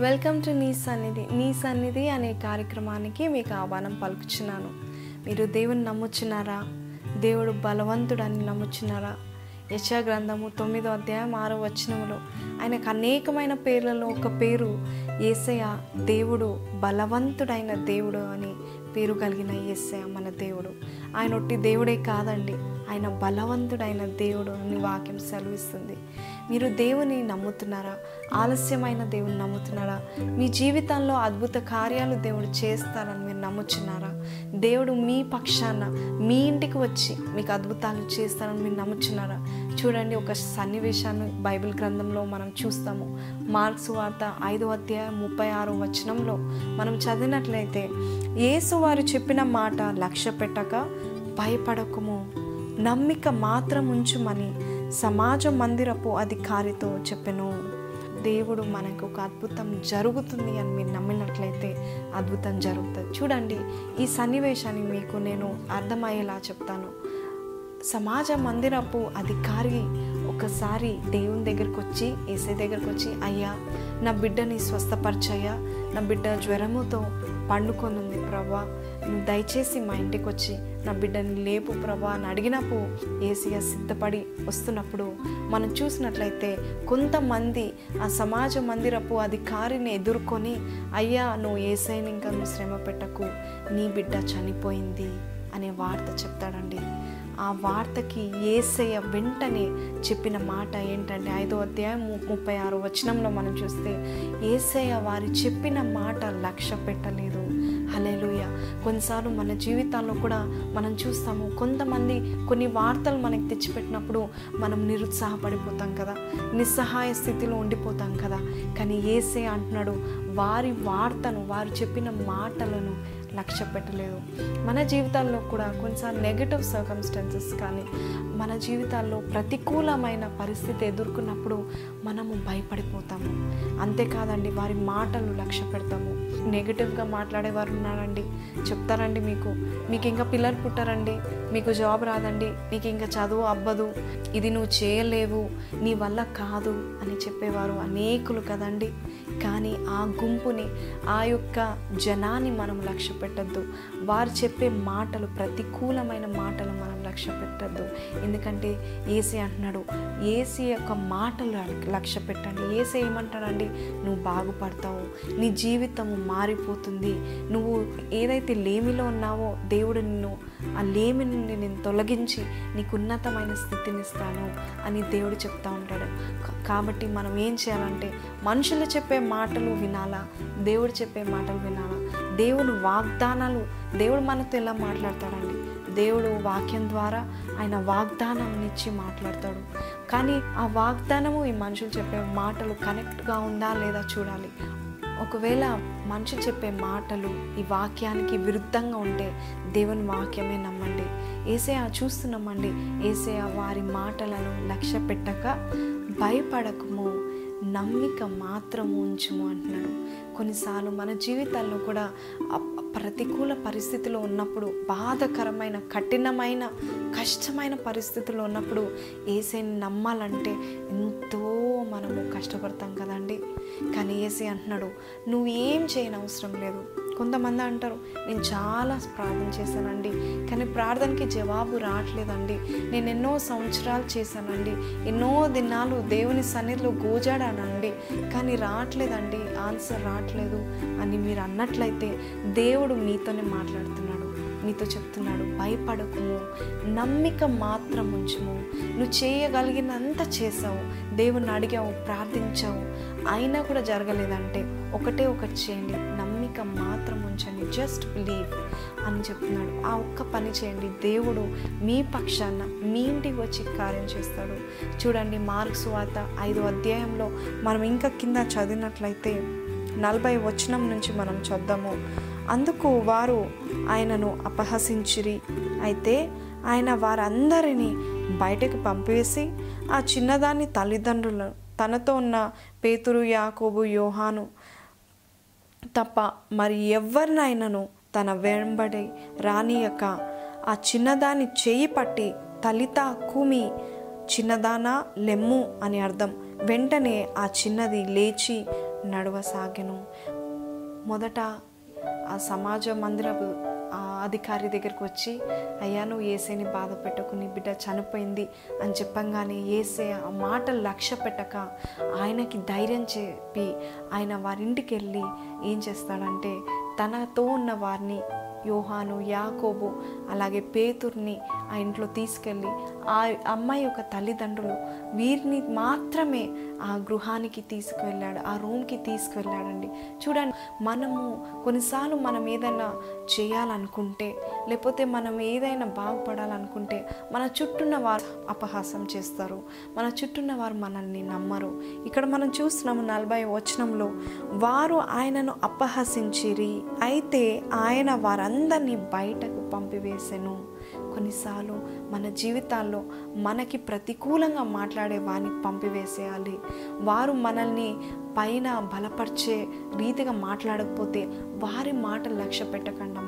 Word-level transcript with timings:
Welcome 0.00 0.42
to 0.42 0.50
నీ 0.50 0.74
సన్నిధి 0.74 1.36
నీ 1.36 1.52
సన్నిధి 1.52 2.08
అనే 2.08 2.32
కార్యక్రమానికి 2.32 3.28
మీకు 3.28 3.54
ఆహ్వానం 3.54 4.00
పలుకుచున్నాను. 4.02 4.70
మీరు 5.26 5.46
దేవుని 5.46 5.84
నమ్ముచున్నారా? 5.84 6.64
దేవుడు 7.20 7.52
బలవంతుడని 7.52 8.46
నమ్ముచున్నారా? 8.46 9.16
యశా 9.72 9.98
గ్రంథము 9.98 10.48
తొమ్మిదో 10.58 10.90
అధ్యాయం 10.90 11.34
ఆరో 11.34 11.60
వచనంలో 11.60 12.16
ఆయనకు 12.62 12.88
అనేకమైన 12.88 13.54
పేర్లలో 13.54 14.06
ఒక 14.06 14.40
పేరు 14.40 14.86
ఏసయ 15.22 15.78
దేవుడు 15.96 16.66
బలవంతుడైన 16.78 17.74
దేవుడు 17.74 18.18
అని 18.18 18.54
పేరు 18.96 19.14
కలిగిన 19.14 19.50
ఏసయ 19.50 20.04
మన 20.04 20.28
దేవుడు. 20.28 20.70
ఆయన 21.16 21.34
ఒట్టి 21.34 21.56
దేవుడే 21.56 22.02
కాదండి 22.02 22.54
ఆయన 22.90 23.08
బలవంతుడైన 23.08 24.06
దేవుడు 24.06 24.50
అని 24.50 24.76
వాక్యం 24.76 25.18
సెలవిస్తుంది. 25.18 25.96
మీరు 26.50 26.68
దేవుని 26.68 27.22
నమ్ముతున్నారా? 27.22 27.94
ఆలస్యమైన 28.32 29.04
దేవుని 29.04 29.38
నమ్ముతున్నారా? 29.38 30.00
మీ 30.24 30.48
జీవితంలో 30.48 31.14
అద్భుత 31.14 31.54
కార్యాలు 31.54 32.14
దేవుడు 32.14 32.46
చేస్తారని 32.46 33.24
మీరు 33.24 33.38
నమ్ముచున్నారా? 33.38 34.24
దేవుడు 34.58 34.92
మీ 34.92 35.22
పక్షాన 35.22 35.84
మీ 36.20 36.34
ఇంటికి 36.34 36.78
వచ్చి 36.78 37.16
మీకు 37.34 37.52
అద్భుతాలు 37.52 38.20
చేస్తారని 38.20 38.58
మీరు 38.58 38.74
నమ్ముచున్నారా? 38.74 39.44
చూడండి 39.74 40.14
ఒక 40.14 40.32
సన్నివేశాన్ని 40.32 41.30
బైబిల్ 41.30 41.74
గ్రంథంలో 41.74 42.24
మనం 42.24 42.52
చూస్తాము. 42.66 43.18
మార్క్స్ 43.40 43.90
వార్త 43.90 44.34
ఐదో 44.44 44.68
అధ్యాయం 44.68 45.20
ముప్పై 45.20 45.48
ఆరో 45.48 45.72
వచనంలో 45.72 46.36
మనం 46.76 46.94
చదివినట్లయితే 46.94 47.88
యేసు 48.36 48.74
వారు 48.74 49.00
చెప్పిన 49.00 49.42
మాట 49.42 49.82
లక్ష్య 49.82 50.30
పెట్టక 50.30 50.86
భయపడకము. 51.38 52.30
నమ్మిక 52.80 53.28
మాత్రం 53.28 53.88
ఉంచుమని 53.88 54.77
సమాజ 54.92 55.46
మందిరపు 55.46 56.08
అధికారితో 56.08 56.98
చెప్పెను. 56.98 57.52
దేవుడు 58.22 58.62
మనకు 58.62 59.06
ఒక 59.06 59.20
అద్భుతం 59.20 59.82
జరుగుతుంది 59.86 60.58
అని 60.58 60.68
మీరు 60.68 60.88
నమ్మినట్లయితే 60.88 62.00
అద్భుతం 62.14 62.60
జరుగుతుంది. 62.60 63.18
చూడండి 63.18 63.58
ఈ 64.00 64.06
సన్నివేశాన్ని 64.06 64.82
మీకు 64.82 65.16
నేను 65.16 65.58
అర్థమయ్యేలా 65.76 66.40
చెప్తాను. 66.48 67.08
సమాజ 67.84 68.32
మందిరపు 68.32 68.98
అధికారి 69.16 69.82
ఒకసారి 70.28 70.98
దేవుని 71.10 71.44
దగ్గరికి 71.44 71.80
వచ్చి 71.80 72.32
ఏసే 72.32 72.54
దగ్గరికి 72.54 72.90
వచ్చి 72.90 73.22
అయ్యా 73.24 73.54
నా 74.02 74.12
బిడ్డని 74.12 74.58
స్వస్థపరిచయ్యా 74.58 75.52
నా 75.94 76.00
బిడ్డ 76.00 76.28
జ్వరముతో 76.28 77.04
పండుకొని 77.50 77.98
ఉంది 77.98 78.18
ప్రభా. 78.18 78.62
నువ్వు 79.08 79.24
దయచేసి 79.26 79.80
మా 79.80 79.94
ఇంటికి 79.94 80.24
వచ్చి 80.24 80.77
నా 80.88 80.92
బిడ్డని 80.92 81.34
లేపు 81.44 81.72
ప్రభా 81.72 82.10
అని 82.10 82.26
అడిగినప్పుడు 82.26 82.84
ఏసీగా 83.24 83.60
సిద్ధపడి 83.60 84.24
వస్తున్నప్పుడు 84.46 85.12
మనం 85.50 85.68
చూసినట్లయితే 85.68 86.50
కొంతమంది 86.88 87.72
ఆ 88.04 88.08
సమాజ 88.08 88.58
మందిరపు 88.58 89.14
అధికారిని 89.14 89.94
ఎదుర్కొని 89.94 90.56
అయ్యా 90.94 91.34
నువ్వు 91.34 91.58
ఏసైని 91.58 92.10
ఇంకా 92.10 92.30
నువ్వు 92.30 92.46
శ్రమ 92.46 92.76
పెట్టకు 92.76 93.26
నీ 93.74 93.88
బిడ్డ 93.88 94.14
చనిపోయింది 94.14 95.10
అనే 95.54 95.70
వార్త 95.70 96.24
చెప్తాడండి. 96.24 96.80
ఆ 97.40 97.48
వార్తకి 97.60 98.22
ఏసయ్య 98.48 98.98
వెంటనే 98.98 99.64
చెప్పిన 100.08 100.36
మాట 100.38 100.76
ఏంటంటే 100.76 101.30
ఐదో 101.34 101.56
అధ్యాయం 101.56 102.00
ముప్పై 102.28 102.56
ఆరు 102.56 102.76
వచనంలో 102.76 103.30
మనం 103.30 103.52
చూస్తే 103.58 103.92
ఏసయ్య 104.46 104.94
వారి 104.94 105.26
చెప్పిన 105.26 105.82
మాట 105.82 106.24
లక్ష్య 106.24 106.76
పెట్టలేదు 106.86 107.42
హలేలుయ 107.94 108.44
కొన్నిసార్లు 108.84 109.30
మన 109.30 109.54
జీవితాల్లో 109.54 110.14
కూడా 110.14 110.38
మనం 110.74 110.92
చూస్తాము 110.92 111.50
కొంతమంది 111.50 112.46
కొన్ని 112.46 112.66
వార్తలు 112.66 113.18
మనకి 113.18 113.54
తెచ్చిపెట్టినప్పుడు 113.54 114.28
మనం 114.58 114.88
నిరుత్సాహపడిపోతాం 114.88 115.94
కదా. 115.94 116.16
నిస్సహాయ 116.54 117.12
స్థితిలో 117.12 117.56
ఉండిపోతాం 117.56 118.16
కదా. 118.16 118.38
కానీ 118.78 119.02
ఏసే 119.02 119.46
అంటున్నాడు 119.46 119.90
వారి 120.34 120.72
వార్తను 120.72 121.46
వారు 121.46 121.68
చెప్పిన 121.68 122.10
మాటలను 122.10 123.18
లక్ష్య 123.36 123.64
పెట్టలేదు 123.74 124.20
మన 124.66 124.82
జీవితాల్లో 124.82 125.38
కూడా 125.38 125.72
కొన్నిసార్లు 125.80 126.20
నెగటివ్ 126.20 126.62
సర్కమ్స్టాన్సెస్ 126.62 127.54
కానీ 127.54 127.82
మన 128.36 128.56
జీవితాల్లో 128.56 129.20
ప్రతికూలమైన 129.20 130.30
పరిస్థితి 130.40 130.86
ఎదుర్కొన్నప్పుడు 130.86 131.66
మనము 132.04 132.34
భయపడిపోతాము. 132.34 133.52
అంతేకాదండి 133.80 134.50
వారి 134.50 134.74
మాటలు 134.74 135.42
లక్ష్య 135.42 135.64
పెడతాము 135.72 136.17
నెగిటివ్గా 136.50 137.04
మాట్లాడేవారు 137.04 137.70
ఉన్నారండి. 137.70 138.20
చెప్తారండి 138.60 139.20
మీకు. 139.20 139.48
మీకు 139.90 140.08
ఇంకా 140.08 140.24
పిల్లలు 140.24 140.56
పుట్టారండి. 140.56 141.18
మీకు 141.52 141.72
జాబ్ 141.72 142.04
రాదండి. 142.04 142.46
నీకు 142.46 142.88
ఇంకా 142.88 143.06
చదువు 143.06 143.42
అవ్వదు. 143.42 143.92
ఇది 144.34 144.50
నువ్వు 144.50 144.84
చేయలేవు. 144.84 145.50
నీ 145.82 145.94
వల్ల 145.94 146.22
కాదు 146.22 146.98
అని 147.02 147.14
చెప్పేవారు 147.14 147.72
అనేకులు 147.72 148.40
కదండి. 148.40 148.92
కానీ 149.42 149.76
ఆ 149.88 150.14
గుంపుని 150.24 150.64
ఆ 151.08 151.22
యొక్క 151.22 151.78
జనాన్ని 152.04 152.50
మనం 152.50 152.80
లక్ష్య 152.80 153.14
పెట్టద్దు 153.14 153.64
వారు 154.02 154.44
చెప్పే 154.44 154.68
మాటలు 154.68 155.26
ప్రతికూలమైన 155.26 156.26
మాటలు 156.26 156.68
మనం 156.68 156.97
లక్ష్య 157.18 157.32
పెట్టద్దు. 157.32 157.84
ఎందుకంటే 158.24 158.70
ఏసీ 159.10 159.38
అంటున్నాడు 159.38 159.80
ఏసీ 160.24 160.64
యొక్క 160.64 160.92
మాటలు 160.92 161.90
లక్ష్య 161.90 162.20
పెట్టండి. 162.20 162.80
ఏసీ 162.80 162.98
ఏమంటాడండి 162.98 163.68
నువ్వు 164.04 164.22
బాగుపడతావు 164.22 165.34
నీ 165.40 165.48
జీవితము 165.50 166.16
మారిపోతుంది. 166.26 167.12
నువ్వు 167.52 167.74
ఏదైతే 168.14 168.54
లేమిలో 168.54 169.04
ఉన్నావో 169.04 169.56
దేవుడు 169.68 170.00
నిన్ను 170.00 170.38
ఆ 170.78 170.82
లేమి 170.82 171.24
నుండి 171.24 171.56
నేను 171.56 171.82
తొలగించి 171.82 172.44
నీకు 172.76 172.96
ఉన్నతమైన 172.96 173.54
స్థితిని 173.54 174.00
ఇస్తాను 174.00 174.46
అని 174.86 175.02
దేవుడు 175.02 175.34
చెప్తా 175.34 175.70
ఉంటాడు. 175.70 176.08
కాబట్టి 176.68 177.06
మనం 177.06 177.38
ఏం 177.38 177.54
చేయాలంటే 177.54 178.12
మనుషులు 178.42 178.84
చెప్పే 178.84 179.18
మాటలు 179.18 179.70
వినాలా? 179.70 180.26
దేవుడు 180.62 180.92
చెప్పే 180.92 181.22
మాటలు 181.22 181.56
వినాలా? 181.56 181.98
దేవుని 182.36 182.72
వాగ్దానాలు 182.72 183.62
దేవుడు 183.98 184.20
మనతో 184.20 184.58
ఎలా 184.58 184.72
మాట్లాడతాడండి? 184.72 185.77
దేవుడు 185.98 186.42
వాక్యం 186.42 186.88
ద్వారా 186.88 187.18
ఆయన 187.60 187.76
వాగ్దానం 187.76 188.64
ఇచ్చి 188.64 188.98
మాట్లాడతాడు. 188.98 189.60
కానీ 190.10 190.32
ఆ 190.34 190.66
వాగ్దానము 190.66 191.44
ఈ 191.44 191.52
మనుషులు 191.52 191.98
చెప్పే 191.98 192.34
మాటలు 192.34 192.74
కనెక్ట్గా 192.74 193.38
ఉందా 193.38 193.74
లేదా 193.74 194.04
చూడాలి. 194.18 194.48
ఒకవేళ 195.22 195.66
మనిషి 196.06 196.36
చెప్పే 196.36 196.70
మాటలు 196.70 197.60
ఈ 197.60 197.64
వాక్యానికి 197.70 198.36
విరుద్ధంగా 198.36 198.96
ఉంటే 198.96 199.40
దేవుని 199.72 200.06
వాక్యమే 200.06 200.56
నమ్మండి. 200.56 201.06
ఏసయ 201.52 201.88
చూస్తున్నామండి. 202.02 202.70
ఏసయ 203.08 203.40
వారి 203.56 203.82
మాటలను 203.82 204.68
లక్ష్య 204.68 204.98
పెట్టక 204.98 205.72
భయపడకము. 206.20 207.08
నమ్మిక 207.64 208.22
మాత్రం 208.22 209.00
ఉంచుము 209.00 209.48
అంటున్నాడు. 209.48 209.92
కొన్నిసార్లు 210.38 210.90
మన 210.90 211.12
జీవితాల్లో 211.12 211.78
కూడా 211.78 212.10
ప్రతికూల 212.96 213.52
పరిస్థితిలో 213.66 214.18
ఉన్నప్పుడు 214.20 214.66
బాధకరమైన 214.66 215.78
కఠినమైన 215.78 216.70
కష్టమైన 217.20 217.74
పరిస్థితుల్లో 217.74 218.44
ఉన్నప్పుడు 218.44 218.84
ఏసైని 219.28 219.80
నమ్మాలంటే 219.80 220.50
ఎంతో 220.90 221.42
మనము 221.90 222.38
కష్టపడతాం 222.38 222.94
కదండి. 222.94 223.40
కానీ 223.96 224.24
ఏసీ 224.24 224.46
అంటున్నాడు 224.46 224.88
నువ్వు 225.30 225.46
ఏం 225.46 225.82
చేయని 225.84 226.16
అవసరం 226.16 226.52
లేదు. 226.60 227.07
కొంతమంది 227.18 227.62
అంటారు 227.62 227.96
నేను 228.26 228.40
చాలా 228.40 229.00
ప్రార్థన 229.16 229.48
చేశానండి 229.60 230.12
కానీ 230.50 230.64
ప్రార్థనకి 230.64 231.26
జవాబు 231.30 231.76
రావట్లేదండి. 231.76 232.56
నేను 232.90 233.08
ఎన్నో 233.10 233.38
సంవత్సరాలు 233.38 234.18
చేశానండి 234.18 234.74
ఎన్నో 235.08 235.48
దినాలు 235.48 236.08
దేవుని 236.08 236.42
సన్నిధిలో 236.42 236.90
గోజాడానండి 236.90 237.92
కానీ 238.34 238.54
రావట్లేదండి 238.56 239.42
ఆన్సర్ 239.58 240.04
రావట్లేదు 240.04 240.60
అని 241.00 241.18
మీరు 241.18 241.40
అన్నట్లయితే 241.40 242.10
దేవుడు 242.52 242.94
మీతోనే 242.94 243.42
మాట్లాడుతున్నాడు 243.42 244.28
నీతో 244.66 244.86
చెప్తున్నాడు 244.86 245.44
భయపడకుము 245.58 246.38
నమ్మిక 246.94 247.44
మాత్రం 247.44 248.12
ఉంచుము. 248.12 248.54
నువ్వు 248.96 249.24
చేయగలిగినంత 249.24 250.20
చేసావు 250.42 250.82
దేవుణ్ణి 251.16 251.50
అడిగావు 251.50 251.92
ప్రార్థించావు 252.04 252.82
అయినా 253.34 253.62
కూడా 253.62 253.80
జరగలేదంటే 253.80 254.62
ఒకటే 254.96 255.26
ఒకటి 255.26 255.56
చేయండి 255.64 255.96
జస్ట్ 257.70 258.06
బిలీవ్ 258.06 258.54
అని 259.06 259.20
చెప్తున్నాడు. 259.20 259.86
ఆ 259.86 259.96
ఒక్క 259.96 260.22
పని 260.22 260.50
చేయండి. 260.50 260.88
దేవుడు 260.88 261.40
మీ 261.84 262.02
పక్షాన 262.02 262.68
మీ 262.82 263.00
ఇంటికి 263.00 263.34
వచ్చి 263.34 263.76
కార్యం 263.76 264.04
చేస్తాడు. 264.04 264.56
చూడండి 265.06 265.38
మార్క్స్ 265.38 265.88
వార్త 265.88 266.36
ఐదో 266.40 266.60
అధ్యాయంలో 266.62 267.30
మనం 267.62 267.82
ఇంకా 267.82 268.08
కింద 268.08 268.36
చదివినట్లయితే 268.36 269.42
నలభై 269.96 270.36
వచనం 270.36 270.90
నుంచి 270.90 271.18
మనం 271.18 271.42
చూద్దాము. 271.52 272.08
అందుకు 272.50 272.88
వారు 272.98 273.50
ఆయనను 273.88 274.38
అపహసించిరి. 274.46 275.40
అయితే 275.82 276.30
ఆయన 276.66 276.94
వారందరినీ 276.94 277.94
బయటకు 278.36 278.82
పంపివేసి 278.82 279.50
ఆ 279.92 280.02
చిన్నదాన్ని 280.16 280.66
తల్లిదండ్రులను 280.66 281.50
తనతో 281.84 282.14
ఉన్న 282.14 282.50
పేతురు 282.84 283.22
యాకోబు 283.22 283.84
యోహాను 283.84 284.46
తప్ప 285.96 286.30
మరి 286.52 286.82
ఎవరినైనాను 286.88 287.88
తన 288.20 288.32
వెంబడి 288.32 289.10
రానియక 289.40 290.04
ఆ 290.68 290.72
చిన్నదాని 290.72 291.44
చేయి 291.44 291.86
పట్టి 291.86 292.34
తలిత 292.64 293.16
కుమి 293.34 293.70
చిన్నదానా 294.28 295.04
లెమ్ము 295.18 295.80
అని 295.82 296.00
అర్థం. 296.00 296.56
వెంటనే 296.64 297.28
ఆ 297.38 297.46
చిన్నది 297.46 298.04
లేచి 298.04 298.66
నడవసాగెను. 299.06 300.04
మొదట 301.08 301.40
ఆ 302.28 302.36
సమాజ 302.36 302.88
మందిరపు 302.88 303.67
అధికారి 304.22 304.68
దగ్గరికి 304.68 305.02
వచ్చి 305.04 305.32
అయ్యా 305.82 306.02
నువ్వు 306.04 306.24
ఏసేని 306.26 306.66
బాధ 306.72 306.90
పెట్టకు 307.04 307.34
నీ 307.34 307.46
బిడ్డ 307.48 307.74
చనిపోయింది 307.84 308.44
అని 308.82 308.92
చెప్పంగానే 308.92 309.58
ఏసే 309.72 310.06
ఆ 310.18 310.30
మాటలు 310.40 310.80
లక్ష్య 310.80 311.16
పెట్టక 311.16 311.54
ఆయనకి 312.18 312.60
ధైర్యం 312.70 313.04
చెప్పి 313.14 313.66
ఆయన 314.12 314.34
వారింటికి 314.38 314.92
వెళ్ళి 314.94 315.24
ఏం 315.64 315.80
చేస్తాడంటే 315.88 316.52
తనతో 316.98 317.42
ఉన్న 317.52 317.72
వారిని 317.82 318.20
యోహాను 318.68 319.16
యాకోబు 319.28 319.88
అలాగే 320.30 320.60
పేతుర్ని 320.74 321.34
ఆ 321.70 321.76
ఇంట్లో 321.76 322.06
తీసుకెళ్ళి 322.14 322.70
ఆ 323.08 323.32
అమ్మాయి 323.46 323.84
యొక్క 323.84 324.00
తల్లిదండ్రులు 324.00 324.76
వీరిని 325.16 325.60
మాత్రమే 325.60 326.48
ఆ 326.82 326.96
గృహానికి 326.96 327.60
తీసుకువెళ్ళాడు 327.60 328.46
ఆ 328.46 328.56
రూమ్కి 328.56 328.96
తీసుకువెళ్ళాడండి. 328.96 329.88
చూడండి 330.22 330.84
మనము 330.84 331.46
కొన్నిసార్లు 331.64 332.16
మనం 332.16 332.48
ఏదైనా 332.48 332.92
చేయాలనుకుంటే 333.34 334.36
లేకపోతే 334.68 335.04
మనం 335.04 335.40
ఏదైనా 335.40 335.86
బాగుపడాలనుకుంటే 335.86 337.08
మన 337.32 337.48
చుట్టూన్న 337.62 337.96
వారు 337.96 338.26
అపహాసం 338.48 339.06
చేస్తారు. 339.16 339.62
మన 339.96 340.06
చుట్టూన్న 340.06 340.54
వారు 340.54 340.74
మనల్ని 340.74 341.22
నమ్మరు. 341.22 341.82
ఇక్కడ 342.06 342.24
మనం 342.24 342.52
చూస్తున్నాము 342.60 343.08
నలభై 343.08 343.44
వచనంలో 343.44 344.10
వారు 344.66 344.94
ఆయనను 344.94 345.54
అపహసించిరి 345.64 346.80
అయితే 347.02 347.62
ఆయన 347.74 348.14
వారందరినీ 348.14 348.96
బయటకు 348.96 349.70
పంపివేసెను. 349.70 350.77
కొన్నిసార్లు 351.18 351.76
మన 352.12 352.28
జీవితాల్లో 352.28 353.04
మనకి 353.36 353.78
ప్రతికూలంగా 353.78 354.62
మాట్లాడే 354.62 355.18
వారిని 355.18 355.62
పంపివేసేయాలి. 355.62 356.58
వారు 357.00 357.32
మనల్ని 357.32 357.96
పైన 358.38 358.88
బలపరిచే 358.94 359.66
రీతిగా 359.96 360.32
మాట్లాడకపోతే 360.32 361.26
వారి 361.64 361.92
మాట 361.92 362.28
లక్ష్య 362.28 362.64
పెట్టకుండా 362.64 363.20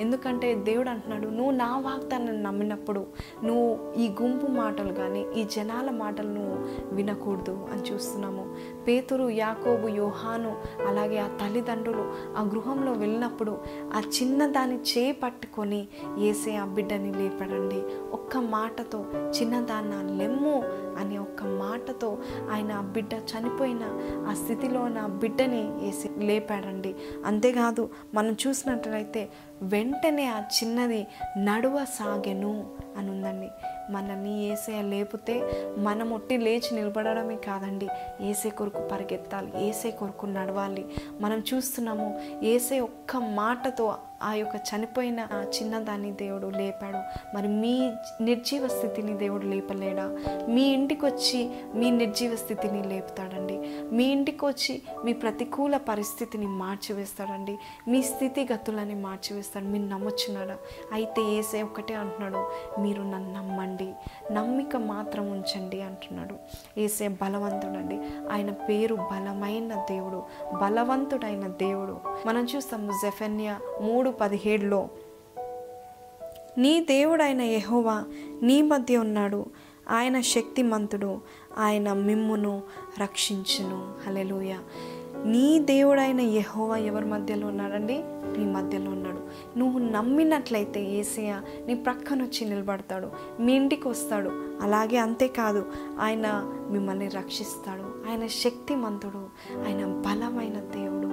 ఎందుకంటే 0.00 0.54
దేవుడు 0.54 0.90
అంటున్నాడు 0.90 1.26
నువ్వు 1.26 1.50
నా 1.50 1.78
వాగ్దానాన్ని 1.78 2.42
నమ్మినప్పుడు 2.42 3.06
నువ్వు 3.44 3.92
ఈ 3.92 4.08
గుంపు 4.22 4.46
మాటలు 4.46 4.92
కానీ 4.92 5.26
ఈ 5.36 5.44
జనాల 5.44 5.90
మాటలు 5.90 6.28
నువ్వు 6.28 6.56
వినకూడదు 6.94 7.68
అని 7.72 7.82
చూస్తున్నాము. 7.82 8.54
పేతురు 8.86 9.28
యాకోబు 9.28 9.88
యోహాను 9.88 10.56
అలాగే 10.88 11.18
ఆ 11.18 11.26
తల్లిదండ్రులు 11.26 12.12
ఆ 12.36 12.42
గృహంలో 12.42 12.92
వెళ్ళినప్పుడు 12.92 13.58
ఆ 13.94 14.02
చిన్నదాన్ని 14.22 14.76
చేపట్టుకొని 14.76 15.24
పట్టుకొని 15.26 15.88
ఏసే 16.18 16.56
ఆ 16.56 16.64
బిడ్డని 16.64 17.12
లేపడండి. 17.12 17.80
ఒక్క 18.12 18.36
మాటతో 18.36 19.04
చిన్నదాన్న 19.40 20.18
లెమ్ము 20.18 20.62
అనే 20.98 21.18
ఒక్క 21.18 21.42
మాటతో 21.44 22.18
ఆయన 22.50 22.72
ఆ 22.72 22.80
బిడ్డ 22.80 23.12
చనిపోయిన 23.14 23.84
ఆ 24.30 24.34
స్థితిలో 24.34 24.80
ఆ 25.02 25.06
బిడ్డని 25.06 25.62
వేసి 25.80 26.08
లేపాడండి. 26.18 26.94
అంతేకాదు 27.24 27.90
మనం 28.14 28.36
చూసినట్లయితే 28.46 29.28
వెంటనే 29.62 30.26
ఆ 30.26 30.40
చిన్నది 30.40 31.06
నడువ 31.38 31.84
సాగెను 31.84 32.54
అని 32.96 33.10
ఉందండి 33.10 33.50
మనల్ని 33.90 34.46
ఏసే 34.46 34.82
లేపితే 34.82 35.50
మనం 35.78 36.12
ఒట్టి 36.12 36.36
లేచి 36.36 36.76
నిలబడమే 36.76 37.36
కాదండి. 37.36 37.88
ఏసే 38.20 38.50
కొరకు 38.50 38.88
పరిగెత్తాలి 38.88 39.52
ఏసే 39.68 39.90
కొరకు 39.90 40.26
నడవాలి. 40.26 40.84
మనం 41.20 41.44
చూస్తున్నాము 41.54 42.20
ఏసే 42.42 42.80
ఒక్క 42.80 43.16
మాటతో 43.16 43.96
ఆ 44.22 44.34
యొక్క 44.34 44.56
చనిపోయిన 44.56 45.20
ఆ 45.20 45.44
చిన్నదాన్ని 45.56 46.12
దేవుడు 46.12 46.46
లేపాడు. 46.46 46.98
మరి 47.36 47.48
మీ 47.48 47.92
నిర్జీవ 48.20 48.68
స్థితిని 48.68 49.14
దేవుడు 49.14 49.46
లేపలేడా? 49.46 50.18
మీ 50.48 50.62
ఇంటికి 50.62 51.06
వచ్చి 51.06 51.50
మీ 51.74 51.90
నిర్జీవ 51.90 52.36
స్థితిని 52.36 52.88
లేపుతాడండి. 52.88 53.58
మీ 53.92 54.04
ఇంటికి 54.04 54.46
వచ్చి 54.46 54.82
మీ 55.04 55.12
ప్రతికూల 55.12 55.76
పరిస్థితిని 55.76 56.46
మార్చివేస్తాడండి. 56.46 57.58
మీ 57.88 58.02
స్థితిగతులని 58.02 58.94
మార్చివేస్తాడు. 58.94 59.64
మీరు 59.64 59.84
నమ్మొచ్చున్నారా 59.84 60.56
అయితే 60.92 61.22
ఏసే 61.22 61.62
ఒకటే 61.62 61.94
అంటున్నాడు 61.94 62.50
మీరు 62.80 63.02
నన్ను 63.02 63.32
నమ్మండి. 63.32 63.75
నమ్మిక 64.32 64.76
మాత్రం 64.76 65.30
ఉంచండి 65.30 65.82
అంటున్నాడు. 65.82 66.34
ఏసే 66.80 67.08
బలవంతుడండి. 67.08 67.94
ఆయన 68.30 68.50
పేరు 68.50 68.94
బలమైన 68.94 69.74
దేవుడు. 69.74 70.22
బలవంతుడైన 70.56 71.46
దేవుడు. 71.46 71.98
మనం 72.26 72.46
చూస్తాము 72.56 72.92
జెఫెన్యా 72.92 73.60
మూడు 73.80 74.10
పదిహేడులో 74.10 74.88
నీ 76.58 76.80
దేవుడైన 76.80 77.40
యెహోవా 77.40 78.04
నీ 78.42 78.62
మధ్య 78.62 78.96
ఉన్నాడు. 78.96 79.46
ఆయన 79.90 80.20
శక్తిమంతుడు. 80.20 81.20
ఆయన 81.58 81.92
మిమ్మును 81.92 82.62
రక్షించును. 83.00 83.94
హలెలూయ 84.06 84.54
నీ 85.26 85.58
దేవుడైన 85.58 86.20
యహోవా 86.20 86.76
ఎవరి 86.76 87.04
మధ్యలో 87.04 87.46
ఉన్నాడండి? 87.46 88.02
నీ 88.04 88.44
మధ్యలో 88.44 88.90
ఉన్నాడు. 88.90 89.20
నువ్వు 89.58 89.78
నమ్మినట్లయితే 89.78 90.84
ఏసయ 90.84 91.40
నీ 91.66 91.74
ప్రక్కన 91.74 92.22
వచ్చి 92.22 92.44
నిలబడతాడు. 92.44 93.08
మీ 93.40 93.52
ఇంటికి 93.52 93.88
వస్తాడు. 93.88 94.28
అలాగే 94.62 94.96
అంతేకాదు 94.96 95.64
ఆయన 96.00 96.52
మిమ్మల్ని 96.70 97.08
రక్షిస్తాడు. 97.08 98.10
ఆయన 98.10 98.26
శక్తిమంతుడు. 98.26 99.26
ఆయన 99.66 99.86
బలమైన 99.86 100.60
దేవుడు. 100.60 101.06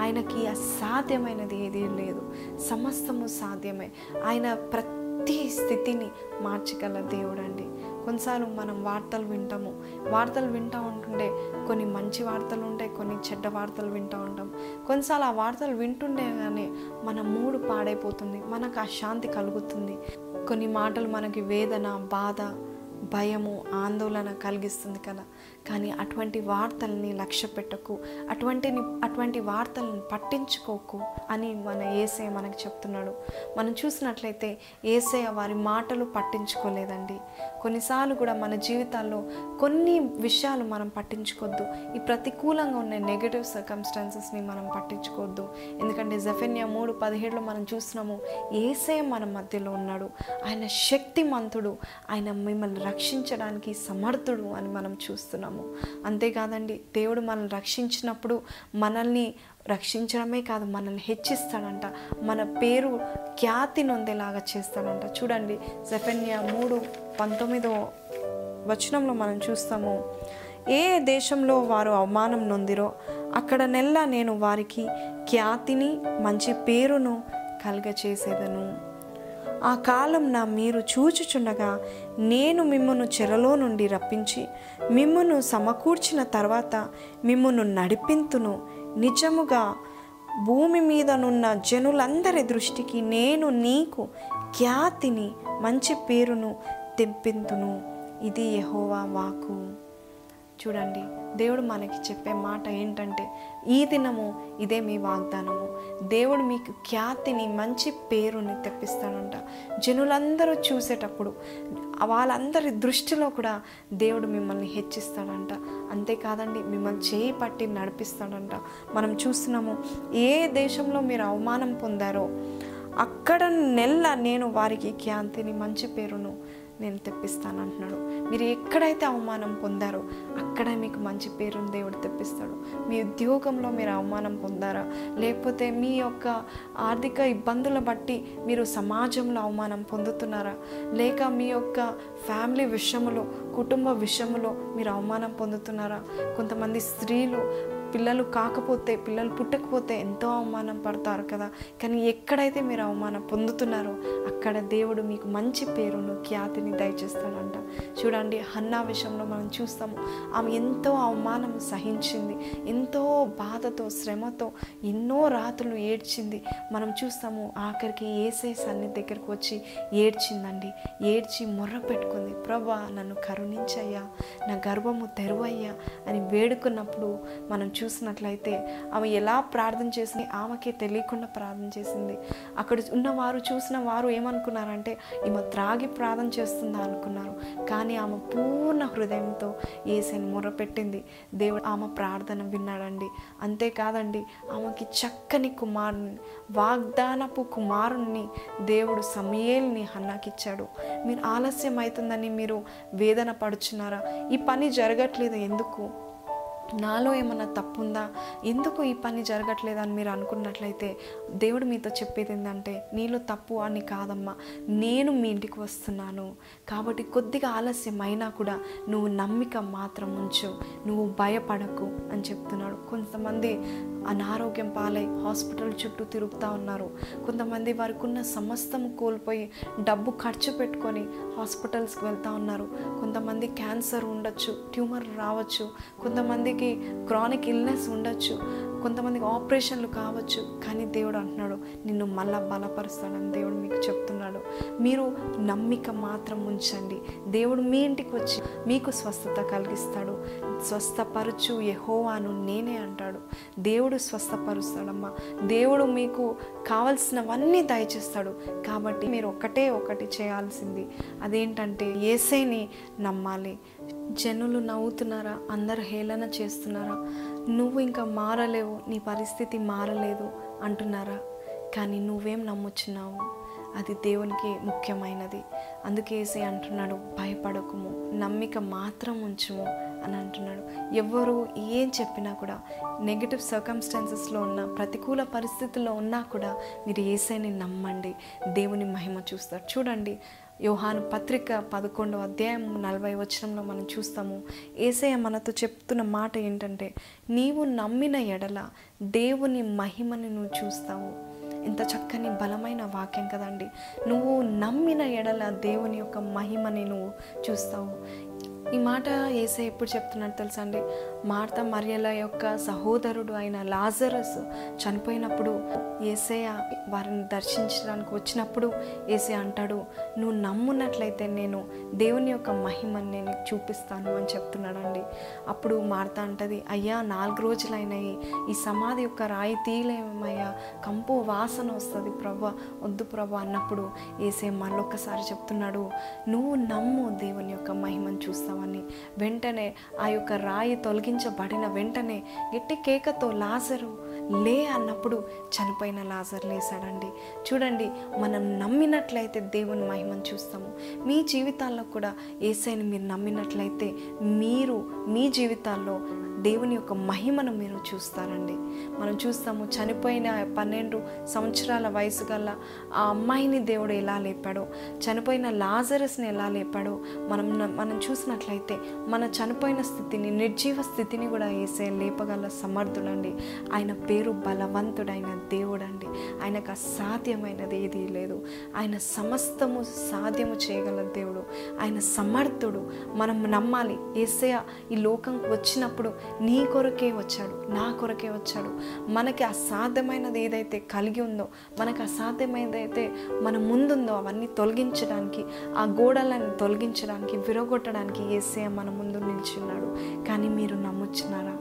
ఆయనకి 0.00 0.46
అసాధ్యమైనది 0.46 1.66
ఏదీ 1.66 1.80
లేదు. 1.80 2.32
సమస్తము 2.70 3.26
సాధ్యమే. 3.26 3.90
ఆయన 4.26 4.54
ప్రతి 4.54 5.05
ప్రతి 5.26 5.50
స్థితిని 5.50 6.08
మార్చగల 6.42 7.00
దేవుడు 7.00 7.40
అండి 7.40 7.62
కొన్నిసార్లు 8.04 8.46
మనం 8.46 8.84
వార్తలు 8.84 9.26
వింటాము. 9.26 9.82
వార్తలు 10.10 10.46
వింటూ 10.46 10.78
ఉంటుండే 10.78 11.30
కొన్ని 11.66 11.84
మంచి 11.84 12.24
వార్తలు 12.24 12.64
ఉంటాయి 12.64 12.90
కొన్ని 12.90 13.14
చెడ్డ 13.14 13.46
వార్తలు 13.46 13.90
వింటూ 13.90 14.18
ఉంటాం. 14.18 14.52
కొన్నిసార్లు 14.86 15.26
ఆ 15.26 15.30
వార్తలు 15.30 15.74
వింటుండే 15.76 16.22
కానీ 16.22 16.66
మన 17.04 17.20
మూడు 17.20 17.58
పాడైపోతుంది 17.58 18.42
మనకు 18.46 18.80
అశాంతి 18.80 19.28
కలుగుతుంది. 19.28 19.98
కొన్ని 20.46 20.66
మాటలు 20.66 21.08
మనకి 21.08 21.40
వేదన 21.40 22.08
బాధ 22.12 22.40
భయము 23.14 23.64
ఆందోళన 23.74 24.32
కలిగిస్తుంది 24.44 24.98
కదా. 25.08 25.24
కానీ 25.68 25.90
అటువంటి 25.90 26.40
వార్తల్ని 26.40 27.12
లక్ష్య 27.12 27.48
పెట్టకు 27.48 27.98
అటువంటి 28.30 28.68
అటువంటి 28.78 29.40
వార్తలను 29.40 30.00
పట్టించుకోకు 30.00 31.00
అని 31.30 31.54
మన 31.54 31.82
ఏసే 31.82 32.28
మనకు 32.28 32.54
చెప్తున్నాడు. 32.66 33.14
మనం 33.58 33.74
చూసినట్లయితే 33.86 34.58
ఏసే 34.84 35.26
వారి 35.28 35.54
మాటలు 35.54 36.04
పట్టించుకోలేదండి. 36.04 37.18
కొన్నిసార్లు 37.60 38.14
కూడా 38.14 38.34
మన 38.34 38.54
జీవితాల్లో 38.54 39.24
కొన్ని 39.60 39.98
విషయాలు 39.98 40.64
మనం 40.64 40.88
పట్టించుకోవద్దు 40.88 41.66
ఈ 41.96 41.98
ప్రతికూలంగా 41.98 42.78
ఉన్న 42.78 42.98
నెగటివ్ 42.98 43.44
సర్కమ్స్టాన్సెస్ని 43.44 44.40
మనం 44.40 44.70
పట్టించుకోవద్దు 44.76 45.48
ఎందుకంటే 45.80 46.20
జఫెన్యా 46.20 46.66
మూడు 46.66 46.92
పదిహేడులో 46.92 47.40
మనం 47.40 47.66
చూస్తున్నాము 47.74 48.20
ఏసే 48.54 49.00
మన 49.00 49.24
మధ్యలో 49.24 49.70
ఉన్నాడు. 49.70 50.10
ఆయన 50.46 50.66
శక్తిమంతుడు. 50.66 51.76
ఆయన 52.10 52.32
మిమ్మల్ని 52.32 52.80
రక్షించడానికి 52.80 53.74
సమర్థుడు 53.74 54.42
అని 54.42 54.68
మనం 54.68 54.96
చూస్తున్నాము. 55.10 55.55
అంతేకాదండి 56.06 56.80
దేవుడు 56.94 57.20
మనల్ని 57.20 57.48
రక్షించినప్పుడు 57.48 58.42
మనల్ని 58.74 59.34
రక్షించడమే 59.68 60.42
కాదు 60.42 60.64
మనల్ని 60.64 61.02
హెచ్చిస్తాడంట. 61.04 61.82
మన 62.22 62.42
పేరు 62.42 63.00
ఖ్యాతి 63.40 63.82
నొందేలాగా 63.82 64.42
చేస్తాడంట. 64.56 65.22
చూడండి 65.22 65.58
సెఫెన్యా 65.90 66.42
మూడు 66.42 66.80
పంతొమ్మిదో 67.20 67.88
వచనంలో 68.68 69.14
మనం 69.14 69.40
చూస్తాము. 69.50 70.14
ఏ 70.68 70.98
దేశంలో 70.98 71.60
వారు 71.60 71.90
అవమానం 71.90 72.48
నొందిరో 72.48 72.92
అక్కడ 73.34 73.62
నెల్లా 73.62 74.04
నేను 74.04 74.38
వారికి 74.38 74.86
ఖ్యాతిని 75.24 75.98
మంచి 76.20 76.52
పేరును 76.52 77.22
కలుగచేసేదను. 77.64 78.85
ఆ 79.66 79.74
కాలం 79.74 80.32
నా 80.32 80.44
మీరు 80.44 80.80
చూచుచుండగా 80.80 81.80
నేను 82.18 82.64
మిమ్మను 82.64 83.04
చెరలో 83.04 83.54
నుండి 83.56 83.86
రప్పించి 83.86 84.46
మిమ్మను 84.90 85.40
సమకూర్చిన 85.40 86.22
తర్వాత 86.22 86.88
మిమ్మను 87.24 87.62
నడిపింతును. 87.62 88.54
నిజముగా 88.96 89.74
భూమి 90.44 90.80
మీదనున్న 90.80 91.54
జనులందరి 91.54 92.42
దృష్టికి 92.42 93.00
నేను 93.00 93.48
నీకు 93.48 94.08
ఖ్యాతిని 94.56 95.30
మంచి 95.60 95.94
పేరును 96.10 96.56
తెప్పింతును. 96.98 97.72
ఇది 98.26 98.44
యహోవా 98.58 99.00
వాకు 99.04 99.56
చూడండి 100.66 101.02
దేవుడు 101.38 101.60
మనకి 101.60 102.12
చెప్పే 102.12 102.32
మాట 102.32 102.68
ఏంటంటే 102.68 103.28
ఈ 103.68 103.84
దినము 103.84 104.56
ఇదే 104.60 104.80
మీ 104.80 104.98
వాగ్దానము. 104.98 105.66
దేవుడు 106.08 106.42
మీకు 106.42 106.72
ఖ్యాతిని 106.72 107.46
మంచి 107.46 107.90
పేరుని 108.12 108.62
తెప్పిస్తాడంట. 108.62 109.32
జనులందరూ 109.80 110.54
చూసేటప్పుడు 110.54 111.34
వాళ్ళందరి 112.04 112.70
దృష్టిలో 112.70 113.30
కూడా 113.30 113.60
దేవుడు 113.92 114.26
మిమ్మల్ని 114.26 114.66
హెచ్చిస్తాడంట. 114.66 115.52
అంతేకాదండి 115.92 116.58
మిమ్మల్ని 116.58 117.00
చేయి 117.00 117.32
పట్టి 117.32 117.66
నడిపిస్తాడంట. 117.66 118.50
మనం 118.94 119.16
చూస్తున్నాము 119.26 119.76
ఏ 120.14 120.46
దేశంలో 120.46 121.00
మీరు 121.00 121.22
అవమానం 121.22 121.74
పొందారో 121.74 122.28
అక్కడ 122.98 123.44
నెల 123.48 124.14
నేను 124.14 124.52
వారికి 124.52 124.90
ఖ్యాంతిని 124.90 125.52
మంచి 125.52 125.86
పేరును 125.86 126.36
నేను 126.80 126.98
తెప్పిస్తాను 126.98 127.60
అంటున్నాడు 127.60 127.94
మీరు 128.30 128.42
ఎక్కడైతే 128.42 129.06
అవమానం 129.06 129.60
పొందారో 129.62 129.98
అక్కడ 130.38 130.68
మీకు 130.68 130.98
మంచి 130.98 131.28
పేరును 131.28 131.68
దేవుడు 131.68 131.94
తెప్పిస్తాడు. 131.94 132.88
మీ 132.88 133.02
ఉద్యోగంలో 133.02 133.70
మీరు 133.70 133.90
అవమానం 133.90 134.36
పొందారా? 134.36 134.92
లేకపోతే 135.18 135.70
మీ 135.70 135.88
యొక్క 135.88 136.44
ఆర్థిక 136.78 137.20
ఇబ్బందుల 137.20 137.78
బట్టి 137.78 138.24
మీరు 138.46 138.64
సమాజంలో 138.64 139.40
అవమానం 139.40 139.82
పొందుతున్నారా? 139.82 140.54
లేక 140.92 141.22
మీ 141.22 141.44
యొక్క 141.44 141.90
ఫ్యామిలీ 142.26 142.64
విషయంలో 142.64 143.26
కుటుంబ 143.56 143.88
విషయంలో 143.88 144.54
మీరు 144.76 144.90
అవమానం 144.90 145.32
పొందుతున్నారా? 145.32 146.02
కొంతమంది 146.36 146.80
స్త్రీలు 146.80 147.75
పిల్లలు 147.94 148.22
కాకపోతే 148.22 148.96
పిల్లలు 148.96 149.28
పుట్టకపోతే 149.28 150.00
ఎంతో 150.00 150.28
అవమానం 150.28 150.82
పడతారు 150.86 151.22
కదా. 151.22 151.50
కానీ 151.82 152.08
ఎక్కడైతే 152.08 152.60
మీరు 152.60 152.82
అవమానం 152.82 153.20
పొందుతున్నారో 153.20 153.90
అక్కడ 154.34 154.58
దేవుడు 154.58 155.02
మీకు 155.02 155.28
మంచి 155.28 155.64
పేరును 155.74 156.22
ఖ్యాతిని 156.28 156.72
దయచేస్తాడంట. 156.72 157.52
చూడండి 158.00 158.38
హన్నా 158.38 158.82
విషయంలో 158.82 159.24
మనం 159.24 159.50
చూస్తాము 159.60 159.96
ఆమె 160.34 160.50
ఎంతో 160.50 160.90
అవమానం 160.90 161.60
సహించింది 161.70 162.36
ఎంతో 162.70 163.24
బాధతో 163.24 163.90
శ్రమతో 163.90 164.52
ఎన్నో 164.84 165.28
రాత్రులు 165.28 165.74
ఏడ్చింది. 165.74 166.42
మనం 166.72 166.92
చూస్తాము 167.04 167.52
ఆఖరికి 167.58 168.06
ఏసై 168.06 168.54
సన్ని 168.54 168.88
దగ్గరకు 168.88 169.32
వచ్చి 169.32 169.62
ఏడ్చిందండి. 169.92 170.70
ఏడ్చి 171.06 171.46
మొర్ర 171.46 171.78
పెట్టుకుంది 171.78 172.34
ప్రభా 172.34 172.88
నన్ను 172.92 173.14
కరుణించయ్యా 173.14 174.02
నా 174.48 174.70
గర్భము 174.70 175.06
తెరువయ్యా 175.06 175.72
అని 176.06 176.20
వేడుకున్నప్పుడు 176.20 177.18
మనం 177.50 177.72
చూసినట్లయితే 177.82 178.82
ఆమె 178.94 179.08
ఎలా 179.08 179.40
ప్రార్థన 179.40 179.90
చేసింది 179.98 180.26
ఆమెకే 180.34 180.70
తెలియకుండా 180.70 181.26
ప్రార్థన 181.26 181.80
చేసింది. 181.80 182.18
అక్కడ 182.58 182.78
ఉన్నవారు 182.92 183.40
చూసిన 183.52 183.78
వారు 183.78 184.08
ఏమనుకున్నారంటే 184.08 184.98
ఈమె 185.26 185.42
త్రాగి 185.42 185.86
ప్రార్థన 185.86 186.30
చేస్తుందా 186.38 186.78
అనుకున్నారు. 186.78 187.66
కానీ 187.66 187.96
ఆమె 187.96 188.18
పూర్ణ 188.18 188.84
హృదయంతో 188.84 189.54
ఏసైని 189.86 190.26
మొరపెట్టింది. 190.26 191.04
దేవుడు 191.34 191.62
ఆమె 191.64 191.86
ప్రార్థన 191.86 192.42
విన్నాడండి. 192.42 193.08
అంతేకాదండి 193.42 194.22
ఆమెకి 194.52 194.84
చక్కని 194.84 195.48
కుమారుని 195.48 196.16
వాగ్దానపు 196.50 197.42
కుమారుణ్ణి 197.42 198.28
దేవుడు 198.60 199.02
సమయేల్ని 199.02 199.88
హన్నాకిచ్చాడు 199.96 200.66
మీరు 201.06 201.26
ఆలస్యం 201.26 201.78
అవుతుందని 201.78 202.28
మీరు 202.28 202.64
వేదన 202.94 203.30
పడుచున్నారా? 203.30 204.28
ఈ 204.32 204.36
పని 204.36 204.70
జరగట్లేదు? 204.70 205.34
ఎందుకు? 205.34 206.05
నాలో 206.74 207.14
ఏమన్నా 207.14 207.44
తప్పు 207.44 207.80
ఉందా 207.80 208.08
ఎందుకు 208.44 208.82
ఈ 208.82 208.92
పని 208.92 209.22
జరగట్లేదు 209.22 209.80
అని 209.80 209.92
మీరు 209.92 210.08
అనుకున్నట్లయితే 210.08 210.96
దేవుడు 211.30 211.64
మీతో 211.64 211.90
చెప్పేది 211.90 212.32
ఏంటంటే 212.32 212.90
నీలో 212.94 213.18
తప్పు 213.18 213.54
అని 213.54 213.80
కాదమ్మా. 213.80 214.34
నేను 214.68 215.12
మీ 215.12 215.28
ఇంటికి 215.28 215.60
వస్తున్నాను. 215.60 216.34
కాబట్టి 216.68 217.02
కొద్దిగా 217.02 217.48
ఆలస్యం 217.48 218.00
అయినా 218.00 218.28
కూడా 218.28 218.60
నువ్వు 218.88 219.08
నమ్మిక 219.08 219.56
మాత్రం 219.56 220.14
ఉంచు. 220.14 220.54
నువ్వు 220.86 221.14
భయపడకు 221.20 221.84
అని 221.84 222.20
చెప్తున్నాడు. 222.20 222.90
కొంతమంది 222.90 223.54
అనారోగ్యం 224.06 224.74
పాలై 224.76 225.04
హాస్పిటల్ 225.04 225.72
చుట్టూ 225.86 226.04
తిరుగుతూ 226.04 226.50
ఉన్నారు. 226.50 226.90
కొంతమంది 227.26 227.72
వారికి 227.72 227.98
ఉన్న 228.04 228.22
సమస్తం 228.22 228.96
కోల్పోయి 228.96 229.50
డబ్బు 229.80 230.10
ఖర్చు 230.10 230.52
పెట్టుకొని 230.52 231.06
హాస్పిటల్స్కి 231.36 232.04
వెళ్తూ 232.04 232.30
ఉన్నారు. 232.30 232.68
కొంతమంది 233.00 233.46
క్యాన్సర్ 233.46 234.04
ఉండొచ్చు 234.04 234.70
ట్యూమర్ 234.72 235.04
రావచ్చు. 235.18 235.68
కొంతమంది 236.02 236.52
కొంతమందికి 236.56 237.06
క్రానిక్ 237.08 237.46
ఇల్నెస్ 237.48 237.86
ఉండొచ్చు 237.88 238.34
కొంతమందికి 238.82 239.24
ఆపరేషన్లు 239.26 239.88
కావచ్చు 239.92 240.40
కానీ 240.64 240.84
దేవుడు 240.86 241.18
అంటున్నాడు 241.18 241.56
నిన్ను 241.86 242.04
మళ్ళా 242.08 242.38
బలపరుస్తాడని 242.50 243.28
దేవుడు 243.32 243.56
మీకు 243.56 243.78
చెప్పు 243.80 244.05
మీరు 244.80 245.16
నమ్మిక 245.40 245.90
మాత్రం 245.90 246.46
ఉంచండి. 246.46 247.00
దేవుడు 247.26 247.60
మీ 247.60 247.78
ఇంటికి 247.78 248.16
వచ్చి 248.16 248.42
మీకు 248.66 248.90
స్వస్థత 248.90 249.42
కలిగిస్తాడు. 249.42 250.24
స్వస్థపరచు 250.64 251.60
యహోవాను 251.60 252.44
నేనే 252.44 252.76
అంటాడు. 252.76 253.18
దేవుడు 253.60 253.96
స్వస్థపరుస్తాడమ్మా. 253.96 255.12
దేవుడు 255.42 255.84
మీకు 255.84 256.36
కావలసినవన్నీ 256.66 257.62
దయచేస్తాడు. 257.62 258.34
కాబట్టి 258.66 259.06
మీరు 259.06 259.26
ఒకటే 259.26 259.70
ఒకటి 259.70 260.08
చేయాల్సింది. 260.20 260.88
అదేంటంటే 261.22 261.94
ఏసైని 261.98 262.68
నమ్మాలి. 263.00 263.58
జనులు 264.12 264.58
నవ్వుతున్నారా? 264.58 265.38
అందరు 265.50 265.80
హేళన 265.80 266.24
చేస్తున్నారా? 266.24 266.94
నువ్వు 267.54 267.80
ఇంకా 267.80 268.04
మారలేవు. 268.04 268.80
నీ 268.88 268.98
పరిస్థితి 268.98 269.58
మారలేదు 269.58 270.30
అంటున్నారా? 270.62 271.18
కానీ 271.76 272.00
నువ్వేం 272.00 272.46
నమ్ముచున్నావు? 272.46 273.35
అది 273.76 273.94
దేవునికి 273.94 274.66
ముఖ్యమైనది. 274.66 275.42
అందుకేసి 275.84 276.42
అంటున్నాడు 276.42 276.94
భయపడకుము 276.94 278.12
నమ్మిక 278.14 278.58
మాత్రం 278.58 279.22
ఉంచుము 279.22 279.64
అని 280.04 280.16
అంటున్నాడు. 280.16 280.94
ఎవరు 280.94 281.48
ఏం 281.58 281.92
చెప్పినా 282.00 282.32
కూడా 282.32 282.60
నెగిటివ్ 283.00 283.40
సర్కమ్స్టాన్సెస్లో 283.40 284.40
ఉన్న 284.40 284.64
ప్రతికూల 284.64 285.22
పరిస్థితుల్లో 285.22 285.92
ఉన్నా 285.92 286.20
కూడా 286.20 286.56
మీరు 286.86 287.00
ఏసైని 287.00 287.58
నమ్మండి. 287.58 288.14
దేవుని 288.48 288.84
మహిమ 288.84 289.22
చూస్తారు. 289.34 289.78
చూడండి 289.78 290.18
యోహాను 290.60 291.10
పత్రిక 291.10 291.54
పదకొండవ 291.54 292.18
అధ్యాయం 292.18 292.82
నలభై 292.82 293.14
వచనంలో 293.14 293.62
మనం 293.62 293.86
చూస్తాము. 293.98 294.42
ఏసయ్య 294.78 295.16
మనతో 295.16 295.52
చెప్తున్న 295.52 296.02
మాట 296.02 296.38
ఏంటంటే 296.38 296.94
నీవు 297.30 297.64
నమ్మిన 297.64 298.16
ఎడల 298.16 298.64
దేవుని 299.02 299.62
మహిమని 299.62 300.30
నువ్వు 300.30 300.66
చూస్తావు. 300.66 301.35
ఎంత 301.66 301.80
చక్కని 301.80 302.30
బలమైన 302.30 302.82
వాక్యం 302.82 303.28
కదండి. 303.28 303.66
నువ్వు 304.08 304.42
నమ్మిన 304.42 305.02
ఎడల 305.02 305.48
దేవుని 305.48 305.98
యొక్క 305.98 306.18
మహిమని 306.18 306.84
నువ్వు 306.84 307.12
చూస్తావు. 307.50 307.90
ఈ 308.74 308.78
మాట 308.78 309.08
ఏసే 309.28 309.64
ఎప్పుడు 309.64 309.96
చెప్తున్నాడు 309.96 310.32
తెలుసా 310.32 310.62
అండి? 310.62 310.82
మార్త 311.26 311.60
మర్యల 311.60 312.06
యొక్క 312.06 312.56
సహోదరుడు 312.56 313.32
అయిన 313.32 313.62
లాజరస్ 313.62 314.38
చనిపోయినప్పుడు 314.82 315.52
ఏసయ 316.02 316.46
వారిని 316.88 317.22
దర్శించడానికి 317.22 318.14
వచ్చినప్పుడు 318.14 318.72
ఏసే 319.08 319.34
అంటాడు 319.34 319.84
నువ్వు 320.18 320.40
నమ్మున్నట్లయితే 320.40 321.26
నేను 321.26 321.64
దేవుని 321.94 322.30
యొక్క 322.30 322.50
మహిమని 322.50 323.10
నేను 323.10 323.32
చూపిస్తాను 323.54 324.16
అని 324.16 324.26
చెప్తున్నాడండి. 324.36 325.02
అప్పుడు 325.48 325.80
మార్త 325.80 326.20
అంటది 326.20 326.62
అయ్యా 326.70 327.02
నాలుగు 327.02 327.40
రోజులైనాయి. 327.40 328.18
ఈ 328.50 328.54
సమాధి 328.66 329.02
యొక్క 329.02 329.22
రాయి 329.22 329.54
తీయలేమయ్యా 329.66 330.54
కంపు 330.86 331.12
వాసన 331.12 331.72
వస్తుంది 331.72 332.10
ప్రభా 332.10 332.54
వద్దు 332.82 333.04
ప్రభా 333.04 333.40
అన్నప్పుడు 333.40 333.90
ఏసే 334.20 334.50
మళ్ళొక్కసారి 334.50 335.22
చెప్తున్నాడు 335.22 335.90
నువ్వు 336.28 336.54
నమ్ము 336.54 337.18
దేవుని 337.18 337.52
యొక్క 337.52 337.70
మహిమను 337.70 338.20
చూస్తావని. 338.28 338.82
వెంటనే 339.18 339.74
ఆ 340.00 340.06
యొక్క 340.08 340.32
రాయి 340.32 340.74
తొలగించబడిన 341.16 341.66
వెంటనే 341.66 342.22
గట్టి 342.54 342.74
కేకతో 342.74 343.30
లాజరు 343.32 343.90
లే 344.44 344.66
అన్నప్పుడు 344.66 345.16
చనిపోయిన 345.54 346.02
లాజర్ 346.02 346.46
లేసాడండి 346.46 347.06
చూడండి 347.48 347.90
మనం 348.18 348.58
నమ్మినట్లయితే 348.58 349.40
దేవుని 349.40 349.88
మహిమను 349.88 350.24
చూస్తాము. 350.34 350.68
మీ 351.06 351.22
జీవితాల్లో 351.22 351.82
కూడా 351.82 352.14
ఏసైని 352.42 352.82
మీరు 352.82 353.02
నమ్మినట్లయితే 353.02 353.94
మీరు 354.22 354.90
మీ 355.08 355.28
జీవితాల్లో 355.30 356.00
దేవుని 356.40 356.74
యొక్క 356.74 356.92
మహిమను 356.92 357.52
మీరు 357.52 357.94
చూస్తారండి. 357.94 358.52
మనం 359.00 359.18
చూస్తాము 359.26 359.64
చనిపోయిన 359.64 360.54
పన్నెండు 360.58 361.02
సంవత్సరాల 361.24 361.88
వయసు 361.88 362.32
గల 362.32 362.54
ఆ 362.94 363.02
అమ్మాయిని 363.02 363.58
దేవుడు 363.58 363.92
ఎలా 363.92 364.18
లేపాడో 364.18 364.66
చనిపోయిన 364.92 365.50
లాజరస్ని 365.50 366.28
ఎలా 366.28 366.48
లేపాడో 366.48 367.00
మనం 367.28 367.76
మనం 367.76 368.00
చూసినట్లయితే 368.10 368.76
మన 369.08 369.24
చనిపోయిన 369.24 369.82
స్థితిని 369.82 370.30
నిర్జీవ 370.30 370.82
స్థితిని 370.82 371.28
కూడా 371.28 371.46
వేసే 371.46 371.90
లేపగల 371.90 372.48
సమర్థుడండి 372.48 373.34
ఆయన 373.72 373.92
పేరు 373.92 374.30
బలవంతుడైన 374.30 375.38
దేవుడండి. 375.50 376.06
ఆయనకు 376.44 376.70
అసాధ్యమైనది 376.70 377.84
ఏదీ 377.84 378.08
లేదు. 378.08 378.46
ఆయన 378.76 378.98
సమస్తము 378.98 379.82
సాధ్యము 379.82 380.54
చేయగల 380.54 381.02
దేవుడు. 381.02 381.42
ఆయన 381.80 381.98
సమర్థుడు. 381.98 382.90
మనం 383.14 383.50
నమ్మాలి. 383.50 383.96
ఏసయ 384.16 384.60
ఈ 384.92 384.96
లోకంకి 384.96 385.46
వచ్చినప్పుడు 385.46 386.12
నీ 386.40 386.66
కొరకే 386.72 387.12
వచ్చాడు 387.12 387.72
నా 387.72 387.96
కొరకే 388.00 388.28
వచ్చాడు. 388.28 388.80
మనకి 389.10 389.44
అసాధ్యమైనది 389.44 390.40
ఏదైతే 390.40 390.78
కలిగి 390.78 391.20
ఉందో 391.20 391.48
మనకు 391.80 392.02
అసాధ్యమైనది 392.02 392.76
అయితే 392.76 393.12
మన 393.42 393.58
ముందుందో 393.58 394.14
అవన్నీ 394.14 394.46
తొలగించడానికి 394.46 395.44
ఆ 395.76 395.96
గోడలను 396.00 396.50
తొలగించడానికి 396.50 397.36
విరగొట్టడానికి 397.36 398.34
ఏసయ 398.34 398.68
మన 398.68 398.90
ముందు 398.90 399.18
నిల్చున్నాడు. 399.18 399.86
కానీ 400.28 400.48
మీరు 400.48 400.74
నమ్ముచున్నారా? 400.74 401.56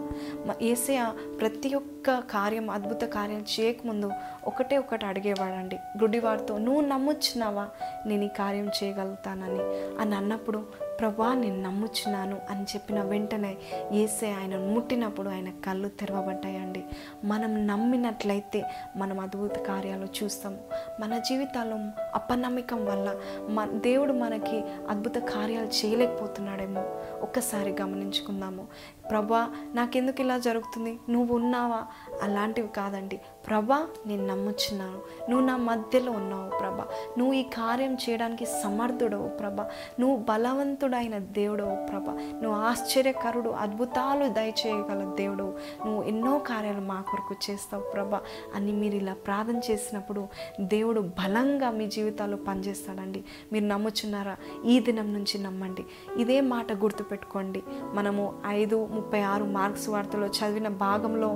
ఏసయ 0.62 1.12
ప్రతి 1.40 1.76
ఒక్క 1.76 2.20
కార్యం 2.20 2.70
అద్భుత 2.70 3.02
కార్యం 3.02 3.46
చేయకముందు 3.60 4.12
ఒకటే 4.46 4.78
ఒకటి 4.78 5.06
అడిగేవాడండి. 5.06 5.76
గుడ్డివాడితో 5.76 6.58
నువ్వు 6.58 6.82
నమ్ముచున్నావా? 6.82 7.68
నేను 8.08 8.24
ఈ 8.24 8.28
కార్యం 8.28 8.70
చేయగలుగుతానని. 8.84 9.60
అని 10.02 10.16
అన్నప్పుడు 10.16 10.85
ప్రభా 11.00 11.34
నేను 11.34 11.62
నమ్ముచున్నాను 11.62 12.40
అని 12.50 12.64
చెప్పిన 12.64 13.02
వెంటనే 13.02 13.58
ఏసే 13.92 14.32
ఆయన 14.32 14.58
ముట్టినప్పుడు 14.58 15.30
ఆయన 15.30 15.50
కళ్ళు 15.50 15.90
తెరవబడ్డాయండి. 15.90 16.86
మనం 17.24 17.68
నమ్మినట్లయితే 17.68 18.64
మనం 18.96 19.20
అద్భుత 19.20 19.52
కార్యాలు 19.52 20.08
చూస్తాము 20.24 20.58
మన 21.00 21.18
జీవితాల్లో 21.18 21.78
అపనమ్మకం 22.14 22.86
వల్ల 22.86 23.16
మన 23.50 23.66
దేవుడు 23.66 24.14
మనకి 24.14 24.64
అద్భుత 24.90 25.16
కార్యాలు 25.18 25.68
చేయలేకపోతున్నాడేమో. 25.68 26.82
ఒక్కసారి 27.22 27.76
గమనించుకుందాము. 27.82 28.68
ప్రభా 29.10 29.48
నాకెందుకు 29.74 30.22
ఇలా 30.22 30.38
జరుగుతుంది? 30.38 31.00
నువ్వు 31.10 31.36
ఉన్నావా? 31.36 31.84
అలాంటివి 32.24 32.68
కాదండి. 32.68 33.22
ప్రభా 33.48 33.88
నేను 34.08 34.28
నమ్ముచున్నాను. 34.28 35.30
నువ్వు 35.30 35.48
నా 35.48 35.58
మధ్యలో 35.58 36.12
ఉన్నావు 36.12 36.50
ప్రభ. 36.60 36.82
నువ్వు 37.18 37.34
ఈ 37.34 37.44
కార్యం 37.44 37.94
చేయడానికి 37.94 38.46
సమర్థుడవు 38.46 39.28
ప్రభా. 39.28 39.70
నువ్వు 40.00 40.18
బలవంతుడైన 40.18 41.18
దేవుడవు 41.18 41.88
ప్రభ. 41.88 42.06
నువ్వు 42.44 42.62
ఆశ్చర్యకరుడు 42.62 43.50
అద్భుతాలు 43.50 44.34
దయచేయగల 44.34 45.16
దేవుడు 45.16 45.44
నువ్వు 45.86 46.04
ఎన్నో 46.04 46.40
కార్యాలు 46.40 46.82
మా 46.82 47.02
కొరకు 47.02 47.52
చేస్తావు 47.52 47.84
ప్రభా 47.84 48.22
అని 48.56 48.72
మీరు 48.72 48.96
ఇలా 48.96 49.14
ప్రార్థన 49.14 49.62
చేసినప్పుడు 49.72 50.28
దేవుడు 50.62 51.02
బలంగా 51.02 51.72
మీ 51.72 51.88
జీవితాల్లో 51.88 52.38
పనిచేస్తాడండి. 52.38 53.24
మీరు 53.54 53.66
నమ్ముచున్నారా? 53.66 54.36
ఈ 54.66 54.80
దినం 54.80 55.14
నుంచి 55.14 55.44
నమ్మండి. 55.44 55.86
ఇదే 56.18 56.42
మాట 56.42 56.74
గుర్తుపెట్టుకోండి. 56.74 57.64
మనము 57.94 58.34
ఐదు 58.48 58.86
ముప్పై 58.86 59.22
ఆరు 59.22 59.44
మార్క్స్ 59.44 59.90
వార్తలో 59.90 60.28
చదివిన 60.28 60.68
భాగంలో 60.68 61.30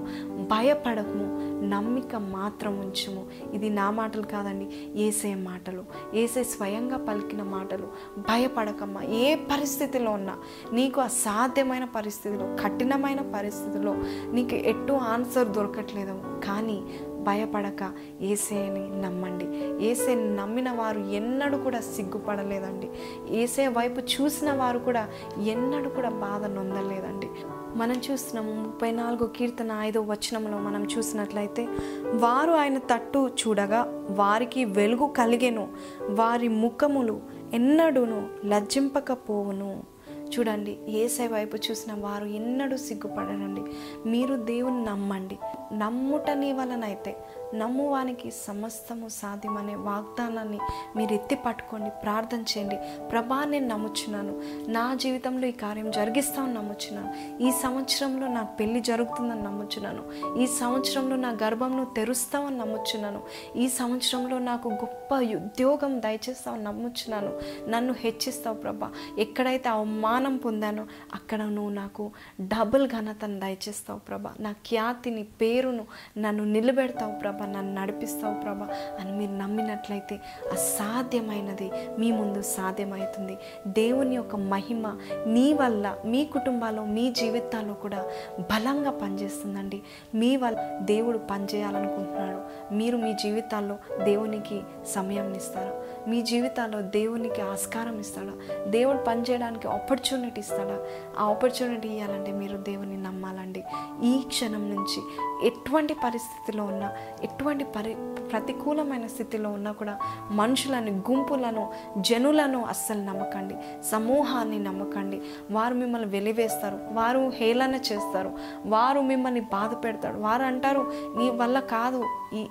భయపడకము. 0.44 1.60
నమ్మిక 2.00 2.16
మాత్రం 2.16 2.80
ఉంచుము. 2.80 3.28
ఇది 3.54 3.70
నా 3.70 3.92
మాటలు 3.92 4.22
కాదండి 4.22 4.68
ఏసే 4.96 5.36
మాటలు. 5.36 5.84
ఏసే 6.16 6.44
స్వయంగా 6.44 6.98
పలికిన 6.98 7.44
మాటలు. 7.44 7.88
భయపడకమ్మా 8.20 9.02
ఏ 9.02 9.36
పరిస్థితిలో 9.36 10.12
ఉన్నా. 10.12 10.38
నీకు 10.74 11.02
అసాధ్యమైన 11.02 11.86
పరిస్థితిలో 11.86 12.58
కఠినమైన 12.64 13.22
పరిస్థితిలో 13.36 13.96
నీకు 14.32 14.56
ఎటు 14.56 14.94
ఆన్సర్ 14.94 15.48
దొరకట్లేదు 15.48 16.24
కానీ 16.46 16.78
భయపడక 17.24 17.92
ఏసేని 18.22 19.02
నమ్మండి. 19.02 19.46
ఏసే 19.86 20.16
నమ్మిన 20.16 20.72
వారు 20.72 21.00
ఎన్నడూ 21.00 21.58
కూడా 21.58 21.80
సిగ్గుపడలేదండి. 21.80 22.90
ఏసే 23.30 23.68
వైపు 23.68 24.00
చూసిన 24.00 24.52
వారు 24.52 24.80
కూడా 24.80 25.10
ఎన్నడూ 25.44 25.90
కూడా 25.90 26.10
బాధ 26.10 26.46
నొందలేదండి. 26.46 27.28
మనం 27.76 28.02
చూస్తున్నాము 28.12 28.62
ముప్పై 28.64 28.92
నాలుగు 28.92 29.28
కీర్తన 29.28 29.72
ఐదో 29.80 30.02
వచనంలో 30.02 30.58
మనం 30.58 30.88
చూసినట్లయితే 30.98 31.66
వారు 32.00 32.52
ఆయన 32.52 32.78
తట్టు 32.78 33.28
చూడగా 33.28 34.08
వారికి 34.10 34.66
వెలుగు 34.66 35.14
కలిగెను. 35.18 35.68
వారి 36.10 36.48
ముఖములు 36.48 37.20
ఎన్నడూను 37.54 38.30
లజ్జింపకపోవును. 38.46 39.84
చూడండి 40.30 40.78
ఏసై 40.88 41.28
వైపు 41.28 41.58
చూసిన 41.58 41.94
వారు 41.94 42.26
ఎన్నడూ 42.26 42.78
సిగ్గుపడనండి 42.78 43.62
మీరు 44.10 44.36
దేవుని 44.36 44.86
నమ్మండి. 44.86 45.38
నమ్ముట 45.74 46.30
నీ 46.30 46.52
వలనైతే 46.52 47.18
నమ్మువానికి 47.56 48.32
సమస్తము 48.32 49.08
సాధ్యమనే 49.08 49.76
వాగ్దానాన్ని 49.76 50.60
మీరు 50.96 51.14
ఎత్తి 51.14 51.36
పట్టుకోండి 51.36 51.90
ప్రార్థన 51.90 52.42
చేయండి. 52.42 52.80
ప్రభా 53.12 53.44
నేను 53.44 53.68
నమ్ముచున్నాను. 53.68 54.42
నా 54.72 54.94
జీవితంలో 54.94 55.48
ఈ 55.48 55.52
కార్యం 55.52 55.92
జరిగిస్తామని 55.92 56.54
నమ్ముచున్నాను. 56.54 57.40
ఈ 57.44 57.52
సంవత్సరంలో 57.52 58.28
నా 58.28 58.44
పెళ్ళి 58.44 58.80
జరుగుతుందని 58.80 59.44
నమ్ముచున్నాను. 59.44 60.36
ఈ 60.38 60.48
సంవత్సరంలో 60.48 61.16
నా 61.16 61.30
గర్భంను 61.44 61.86
తెరుస్తామని 61.86 62.58
నమ్ముచున్నాను. 62.58 63.22
ఈ 63.56 63.70
సంవత్సరంలో 63.70 64.40
నాకు 64.40 64.70
గొప్ప 64.70 65.16
ఉద్యోగం 65.16 66.02
దయచేస్తామని 66.02 66.64
నమ్ముచున్నాను. 66.64 67.40
నన్ను 67.70 67.96
హెచ్చిస్తావు 67.98 68.56
ప్రభా. 68.58 68.92
ఎక్కడైతే 69.20 69.70
అవమానం 69.70 70.38
పొందానో 70.38 70.86
అక్కడ 71.14 71.42
నువ్వు 71.44 71.70
నాకు 71.70 72.12
డబుల్ 72.42 72.88
ఘనతను 72.88 73.40
దయచేస్తావు 73.40 74.00
ప్రభా. 74.00 74.34
నా 74.40 74.52
ఖ్యాతిని 74.52 75.24
పేరును 75.60 75.86
నన్ను 76.18 76.44
నిలబెడతావు 76.44 77.20
ప్రభా 77.20 77.46
నన్ను 77.46 77.82
నడిపిస్తావు 77.82 78.34
ప్రభా 78.42 78.68
అని 79.00 79.18
మీరు 79.18 79.32
నమ్మినట్లయితే 79.32 80.20
అసాధ్యమైనది 80.52 81.72
మీ 82.00 82.12
ముందు 82.12 82.42
సాధ్యమవుతుంది. 82.42 83.38
దేవుని 83.68 84.16
యొక్క 84.16 84.36
మహిమ 84.36 84.88
నీ 85.28 85.54
వల్ల 85.54 85.96
మీ 86.06 86.26
కుటుంబాల్లో 86.26 86.86
మీ 86.86 87.12
జీవితాల్లో 87.12 87.74
కూడా 87.74 88.06
బలంగా 88.40 88.92
పనిచేస్తుందండి. 88.92 89.82
మీ 90.16 90.36
వల్ల 90.36 90.80
దేవుడు 90.82 91.18
పనిచేయాలనుకుంటున్నాడు. 91.18 92.40
మీరు 92.74 92.98
మీ 92.98 93.14
జీవితాల్లో 93.14 94.04
దేవునికి 94.04 94.62
సమయం 94.88 95.34
ఇస్తారా? 95.34 95.84
మీ 96.08 96.22
జీవితాల్లో 96.22 96.82
దేవునికి 96.82 97.42
ఆస్కారం 97.42 98.00
ఇస్తాడా? 98.00 98.64
దేవుడు 98.64 98.98
పనిచేయడానికి 98.98 99.68
ఆపర్చునిటీ 99.68 100.42
ఇస్తాడా? 100.42 100.80
ఆ 101.20 101.30
ఆపర్చునిటీ 101.30 101.88
ఇవ్వాలంటే 101.88 102.32
మీరు 102.32 102.58
దేవుని 102.58 103.04
నమ్మాలండి. 103.04 103.64
ఈ 104.04 104.22
క్షణం 104.28 104.76
నుంచి 104.76 105.02
ఎటువంటి 105.50 105.96
పరిస్థితిలో 106.04 106.64
ఉన్నా 106.64 106.92
ఎటువంటి 107.24 107.64
పరి 107.64 107.96
ప్రతికూలమైన 108.32 109.08
స్థితిలో 109.08 109.50
ఉన్నా 109.50 109.72
కూడా 109.72 110.00
మనుషులను 110.32 110.92
గుంపులను 110.92 111.74
జనులను 111.98 112.66
అస్సలు 112.66 113.02
నమ్మకండి. 113.02 113.56
సమూహాన్ని 113.92 114.60
నమ్మకండి. 114.60 115.22
వారు 115.52 115.74
మిమ్మల్ని 115.74 116.08
వెలివేస్తారు. 116.10 116.80
వారు 116.92 117.32
హేళన 117.36 117.76
చేస్తారు. 117.76 118.32
వారు 118.66 119.00
మిమ్మల్ని 119.00 119.40
బాధ 119.40 119.84
పెడతారు. 119.84 120.18
వారు 120.18 120.44
అంటారు 120.44 120.92
నీ 121.18 121.30
వల్ల 121.30 121.60
కాదు. 121.60 122.04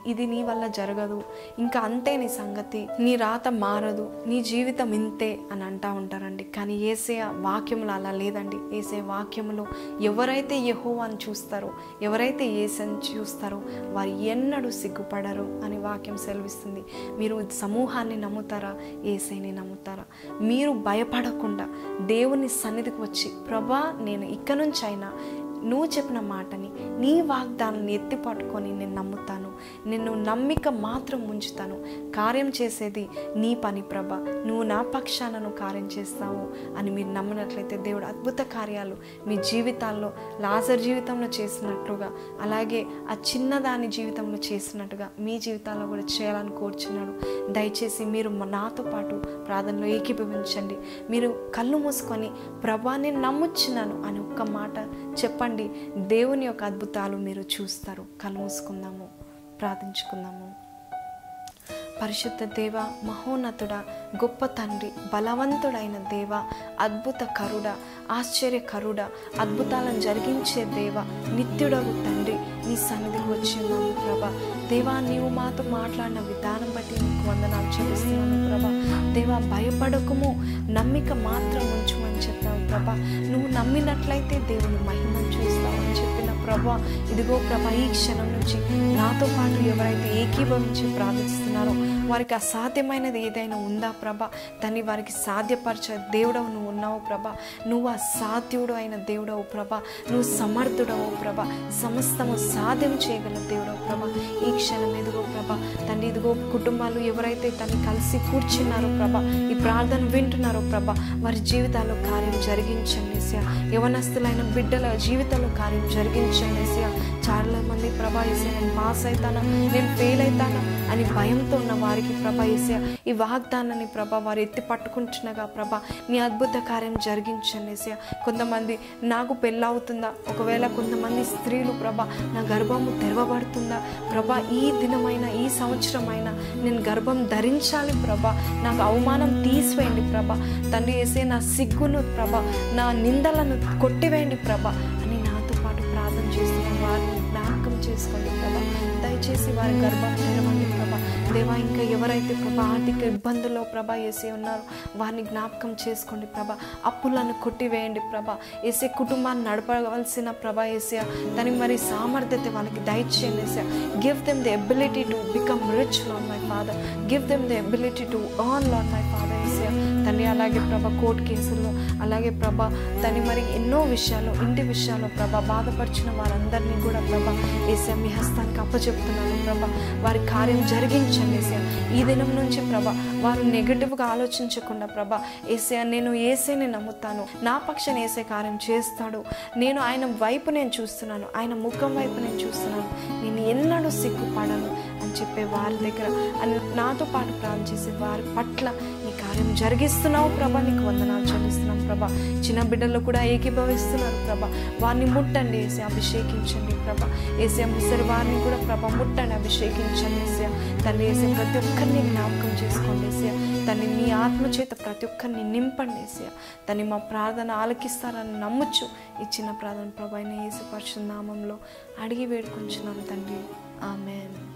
ఇది 0.06 0.26
నీ 0.26 0.42
వల్ల 0.42 0.66
జరగదు. 0.66 1.22
ఇంకా 1.58 1.80
అంతే 1.80 2.16
నీ 2.16 2.28
సంగతి. 2.28 2.88
నీ 3.00 3.16
రాత 3.16 3.48
మారదు. 3.48 4.12
నీ 4.26 4.42
జీవితం 4.42 4.92
ఇంతే 4.92 5.38
అని 5.52 5.64
అంటా 5.64 5.92
ఉంటారండి. 5.92 6.44
కానీ 6.44 6.76
ఏసే 6.76 7.22
వాక్యములు 7.22 7.90
అలా 7.90 8.10
లేదండి. 8.10 8.76
ఏసే 8.76 9.00
వాక్యములో 9.00 9.66
ఎవరైతే 10.00 10.56
యెహోవాను 10.56 11.18
చూస్తారో 11.28 11.70
ఎవరైతే 12.02 12.46
ఏసని 12.46 13.18
చూస్తారో 13.18 13.62
వారు 13.92 14.08
ఎన్నడూ 14.08 14.70
సిగ్గుపడరు 14.70 15.60
అని 15.64 15.78
వాక్యం 15.78 16.16
సెలవిస్తుంది. 16.16 16.84
మీరు 17.18 17.48
సమూహాన్ని 17.60 18.16
నమ్ముతారా? 18.16 18.74
ఏసైని 19.04 19.52
నమ్ముతారా? 19.52 20.04
మీరు 20.40 20.70
భయపడకుండా 20.70 21.68
దేవుని 22.00 22.48
సన్నిధికి 22.48 23.02
వచ్చి 23.02 23.30
ప్రభా 23.48 23.98
నేను 24.00 24.24
ఇక్క 24.24 24.52
నుంచి 24.52 24.86
అయినా 24.86 25.12
నువ్వు 25.64 25.86
చెప్పిన 25.86 26.20
మాటని 26.20 26.70
నీ 26.98 27.20
వాగ్దానాన్ని 27.20 27.94
ఎత్తి 27.94 28.16
పట్టుకొని 28.16 28.78
నేను 28.78 28.94
నమ్ముతాను. 28.94 29.52
నిన్ను 29.88 30.14
నమ్మిక 30.14 30.68
మాత్రం 30.68 31.30
ఉంచుతాను. 31.30 31.76
కార్యం 32.16 32.52
చేసేది 32.62 33.08
నీ 33.36 33.54
పని 33.54 33.82
ప్రభ. 33.82 34.14
నువ్వు 34.46 34.62
నా 34.62 34.82
పక్షాన 34.82 35.50
కార్యం 35.60 35.88
చేస్తావు 35.98 36.76
అని 36.78 36.90
మీరు 36.90 37.08
నమ్మినట్లయితే 37.08 37.76
దేవుడు 37.76 38.04
అద్భుత 38.04 38.38
కార్యాలు 38.38 38.96
మీ 39.26 39.36
జీవితాల్లో 39.36 40.12
లాజర్ 40.40 40.80
జీవితంలో 40.80 41.28
చేసినట్లుగా 41.28 42.12
అలాగే 42.42 42.86
ఆ 43.10 43.12
చిన్నదాని 43.12 43.86
జీవితంలో 43.86 44.38
చేసినట్టుగా 44.52 45.10
మీ 45.18 45.38
జీవితాల్లో 45.38 45.86
కూడా 45.86 46.02
చేయాలని 46.02 46.50
కోరుచున్నాడు. 46.50 47.38
దయచేసి 47.52 48.04
మీరు 48.04 48.28
నాతో 48.28 48.82
పాటు 48.82 49.44
ప్రార్థనలో 49.44 49.86
ఏకీభవించండి. 49.86 50.76
మీరు 51.10 51.50
కళ్ళు 51.54 51.76
మూసుకొని 51.76 52.30
ప్రభా 52.64 52.96
నేను 52.96 53.20
నమ్ముచున్నాను 53.20 54.02
అని 54.02 54.20
ఒక్క 54.20 54.42
మాట 54.42 54.78
చెప్పండి. 55.24 55.70
దేవుని 55.96 56.46
యొక్క 56.46 56.64
అద్భుతాలు 56.64 57.16
మీరు 57.16 57.42
చూస్తారు. 57.42 58.06
కలుమూసుకుందాము 58.20 59.08
ప్రార్థించుకుందాము. 59.60 60.54
పరిశుద్ధ 62.00 62.44
దేవ 62.56 62.76
మహోన్నతుడ 63.04 63.74
గొప్ప 64.16 64.46
తండ్రి 64.58 64.90
బలవంతుడైన 65.14 65.96
దేవ 66.08 66.32
అద్భుత 66.80 67.22
కరుడ 67.36 67.68
ఆశ్చర్యకరుడ 68.10 69.00
అద్భుతాలను 69.40 70.00
జరిగించే 70.00 70.64
దేవ 70.74 70.96
నిత్యుడవు 71.34 71.92
తండ్రి 72.04 72.36
నీ 72.66 72.76
సన్నిధికి 72.86 73.28
వచ్చిన్నాము 73.30 73.90
ప్రభా. 73.98 74.30
దేవా 74.68 75.00
నీవు 75.00 75.28
మాతో 75.28 75.62
మాట్లాడిన 75.70 76.20
విధానం 76.20 76.70
బట్టి 76.76 76.94
నీకు 77.02 77.28
వందనాలు 77.28 77.70
చెల్లిస్తున్నాను 77.76 78.38
ప్రభా. 78.48 78.72
దేవా 79.12 79.38
భయపడకము 79.50 80.30
నమ్మిక 80.70 81.12
మాత్రం 81.24 81.66
ఉంచుమని 81.72 82.18
చెప్పావు 82.18 82.68
ప్రభా. 82.68 82.94
నువ్వు 83.32 83.48
నమ్మినట్లయితే 83.52 84.38
దేవుని 84.48 84.80
మహిమను 84.88 85.30
చూస్తావని 85.36 85.94
చెప్పిన 86.00 86.17
ప్రభా. 86.48 86.74
ఇదిగో 87.12 87.36
ప్రభా 87.48 87.70
ఈ 87.78 87.86
క్షణం 87.92 88.28
నుంచి 88.32 88.58
నాతో 88.96 89.26
పాటు 89.36 89.68
ఎవరైతే 89.68 90.08
ఏకీభవించి 90.20 90.84
ప్రార్థిస్తున్నారో 90.96 91.74
వారికి 92.08 92.34
అసాధ్యమైనది 92.34 93.26
ఏదైనా 93.26 93.56
ఉందా 93.56 93.90
ప్రభా? 93.90 94.28
దాన్ని 94.64 94.82
వారికి 94.82 95.12
సాధ్యపరిచే 95.12 95.98
దేవుడవు 96.10 96.48
నువ్వు 96.48 96.68
ఉన్నావు 96.68 96.98
ప్రభా. 96.98 97.32
నువ్వు 97.66 97.88
అసాధ్యుడు 97.88 98.72
అయిన 98.72 98.96
దేవుడవు 98.96 99.42
ప్రభ. 99.42 99.74
నువ్వు 100.12 100.36
సమర్థుడవు 100.36 101.16
ప్రభ. 101.16 101.42
సమస్తము 101.82 102.36
సాధ్యం 102.36 102.98
చేయగల 103.10 103.38
దేవుడవు 103.48 103.86
ప్రభా. 103.88 104.12
ఈ 104.48 104.56
క్షణం 104.56 104.96
ఎదుగో 104.96 105.22
ప్రభా. 105.22 105.86
తండ్రి 105.88 106.08
ఇదిగో 106.08 106.34
కుటుంబాలు 106.52 106.98
ఎవరైతే 106.98 107.50
తను 107.50 107.86
కలిసి 107.86 108.30
కూర్చున్నారో 108.30 108.88
ప్రభ. 108.98 109.50
ఈ 109.50 109.54
ప్రార్థన 109.54 110.04
వింటున్నారో 110.04 110.60
ప్రభా. 110.70 110.94
వారి 111.24 111.36
జీవితాల్లో 111.36 111.94
కార్యం 111.94 112.42
జరిగించండి 112.46 113.18
ఏసయ్య. 113.18 113.74
యవనస్తులైన 113.74 114.52
బిడ్డల 114.54 114.94
జీవితంలో 114.96 115.48
కార్యం 115.48 115.88
జరిగించండి 115.88 116.68
చాలా 117.28 117.60
మంది 117.68 117.98
ప్రభా 117.98 118.22
ఏసే 118.22 118.60
నేను 118.60 118.76
పాస్ 118.76 119.06
అవుతానా 119.06 119.42
నేను 119.42 119.96
ఫెయిల్ 119.96 120.20
అవుతానా 120.20 120.92
అని 120.92 121.04
భయంతో 121.04 121.56
ఉన్న 121.56 121.84
వారికి 121.84 122.08
ప్రభా 122.08 122.44
ఏసయ్య 122.44 122.94
ఈ 123.06 123.12
వాగ్దానాన్ని 123.12 123.86
ప్రభా 123.86 124.18
వారు 124.18 124.40
ఎత్తి 124.40 124.60
పట్టుకుంటున్నగా 124.60 125.44
ప్రభా. 125.44 125.80
నీ 126.10 126.18
అద్భుత 126.18 126.62
కార్యం 126.68 126.94
జరిగించండి 127.04 127.72
ఏసయ్య. 127.72 127.96
కొంతమంది 128.24 128.78
నాకు 129.02 129.34
పెళ్ళవుతుందా? 129.34 130.10
ఒకవేళ 130.28 130.66
కొంతమంది 130.66 131.24
స్త్రీలు 131.24 131.72
ప్రభ 131.72 132.02
నా 132.34 132.40
గర్భము 132.40 133.00
తెరవబడుతుందా? 133.00 133.82
ప్రభా 134.12 134.38
ఈ 134.52 134.72
దినమైన 134.80 135.28
ఈ 135.28 135.48
సంవత్సరమైన 135.48 136.28
నేను 136.64 136.82
గర్భం 136.88 137.24
ధరించాలి 137.24 137.92
ప్రభా. 138.06 138.62
నాకు 138.64 138.82
అవమానం 138.82 139.42
తీసివేయండి 139.42 140.12
ప్రభా. 140.12 140.34
తండ్రి 140.72 140.92
వేసే 140.92 141.22
నా 141.22 141.40
సిగ్గును 141.40 142.02
ప్రభ 142.16 142.36
నా 142.74 142.92
నిందలను 142.92 143.80
కొట్టివేయండి 143.80 144.36
ప్రభా. 144.36 144.97
చేసుకోండి 147.88 148.30
ప్రభా 148.40 148.62
దయచేసి 149.02 149.50
వారి 149.52 149.74
గర్భం 149.82 150.14
తెరవండి 150.20 150.66
ప్రభా. 150.72 150.98
దేవా 151.34 151.54
ఇంకా 151.62 151.82
ఎవరైతే 151.96 152.34
ప్రభా 152.34 152.64
ఆర్థిక 152.66 153.02
ఇబ్బందుల్లో 153.12 153.62
ప్రభా 153.72 153.94
వేసి 153.94 154.28
ఉన్నారో 154.30 154.62
వారిని 154.96 155.22
జ్ఞాపకం 155.22 155.70
చేసుకోండి 155.82 156.26
ప్రభా. 156.26 156.54
అప్పులను 156.90 157.34
కొట్టివేయండి 157.44 158.02
ప్రభా. 158.12 158.34
వేసే 158.64 158.88
కుటుంబాన్ని 159.00 159.44
నడపవలసిన 159.44 160.30
ప్రభా 160.42 160.66
వేసే 160.72 161.00
దానికి 161.36 161.56
మరి 161.56 161.76
సామర్థ్యత 161.90 162.48
వాళ్ళకి 162.56 162.82
దయచేయండి 162.90 163.42
వేసే 163.42 163.64
give 164.04 164.22
them 164.28 164.42
the 164.42 164.52
ability 164.58 165.04
to 165.12 165.18
become 165.36 165.64
rich 165.78 166.00
Lord 166.08 166.28
my 166.32 166.40
father 166.50 166.80
give 167.12 167.26
them 167.32 167.46
the 167.48 167.58
ability 167.64 168.06
to 168.14 168.20
earn 168.46 168.68
Lord 168.74 168.90
my 168.94 169.04
father 169.12 169.27
తండ్రి 170.18 170.30
అలాగే 170.30 170.60
ప్రభ 170.70 170.86
కోర్టు 171.00 171.22
కేసుల్లో 171.22 171.70
అలాగే 172.02 172.30
ప్రభ 172.40 172.60
తని 173.02 173.20
మరి 173.20 173.42
ఎన్నో 173.54 173.80
విషయాలు 173.90 174.30
ఇంటి 174.44 174.62
విషయాల్లో 174.62 175.08
ప్రభా 175.08 175.40
బాధపరిచిన 175.48 176.10
వారందరినీ 176.10 176.76
కూడా 176.82 177.00
ప్రభా 177.10 177.32
ఏసే 177.72 177.94
మీ 177.94 178.08
హస్తానికి 178.08 178.58
అప్పచెప్తున్నాను 178.60 179.36
ప్రభా. 179.44 179.68
వారి 180.04 180.20
కార్యం 180.26 180.60
జరిగించండి 180.66 181.36
ఏసే 181.36 181.58
ఈ 181.98 182.02
దినం 182.08 182.30
నుంచి 182.40 182.60
ప్రభా 182.70 182.94
వారు 183.24 183.44
నెగటివ్గా 183.54 184.08
ఆలోచించకుండా 184.14 184.88
ప్రభా 184.96 185.20
ఏసే 185.50 185.82
నేను 185.92 186.12
ఏసేని 186.30 186.66
నమ్ముతాను. 186.66 187.26
నా 187.42 187.54
పక్షాన 187.68 187.98
ఏసే 187.98 188.24
కార్యం 188.32 188.58
చేస్తాడు. 188.70 189.22
నేను 189.56 189.80
ఆయన 189.80 190.04
వైపు 190.24 190.50
నేను 190.50 190.72
చూస్తున్నాను. 190.80 191.28
ఆయన 191.36 191.54
ముఖం 191.66 191.94
వైపు 192.00 192.18
నేను 192.26 192.40
చూస్తున్నాను. 192.44 192.88
నేను 193.24 193.40
ఎన్నడూ 193.54 193.92
సిగ్గుపడను 194.02 194.70
అని 195.02 195.14
చెప్పే 195.20 195.44
వారి 195.54 195.78
దగ్గర 195.86 196.08
అని 196.42 196.54
నాతో 196.76 197.06
పాటు 197.14 197.32
ప్రార్థన 197.40 197.64
చేసే 197.72 197.92
వారి 198.04 198.24
పట్ల 198.36 198.66
కార్యం 199.22 199.54
జరిగిస్తున్నావు 199.54 200.36
ప్రభా. 200.36 200.60
నీకు 200.60 200.86
వందనాలు 200.86 201.26
చెల్లిస్తున్నాం 201.26 201.86
ప్రభా. 201.86 202.08
చిన్న 202.46 202.62
బిడ్డలు 202.62 202.98
కూడా 202.98 203.22
ఏకీభవిస్తున్నారు 203.22 204.26
ప్రభా. 204.26 204.48
వారిని 204.80 205.06
ముట్టండి 205.06 205.56
వేసి 205.56 205.82
అభిషేకించండి 205.82 206.72
ప్రభా. 206.72 207.38
ఏసీ 207.42 207.64
ముసరి 207.64 208.02
వారిని 208.02 208.44
కూడా 208.44 208.56
ప్రభా 208.56 208.88
ముట్టండి 208.88 209.34
అభిషేకించండి 209.34 210.20
వేసే 210.20 210.48
తల్లి 210.84 211.04
వేసే 211.04 211.34
ప్రతి 211.34 211.58
ఒక్కరిని 211.58 212.02
జ్ఞాపకం 212.10 212.52
చేసుకోండి 212.64 213.06
వేసే 213.06 213.30
తన్ని 213.66 213.86
మీ 213.86 214.10
ఆత్మచేత 214.10 214.70
ప్రతి 214.70 215.06
ఒక్కరిని 215.06 215.52
నింపండి 215.52 215.94
వేసే 215.94 216.28
తన్ని 216.68 216.84
మా 216.84 216.96
ప్రార్థన 216.96 217.50
ఆలకిస్తారని 217.50 218.40
నమ్ముచ్చు 218.40 218.86
ఈ 219.22 219.24
చిన్న 219.24 219.50
ప్రార్థన 219.50 219.88
ప్రభా 219.98 220.16
అయిన 220.16 220.50
పరిశుద్ధ 220.74 221.12
నామంలో 221.12 221.58
అడిగి 222.04 222.26
వేడుకుంటున్నాను 222.26 223.00
తండ్రి. 223.00 223.40
ఆమెన్. 223.84 224.47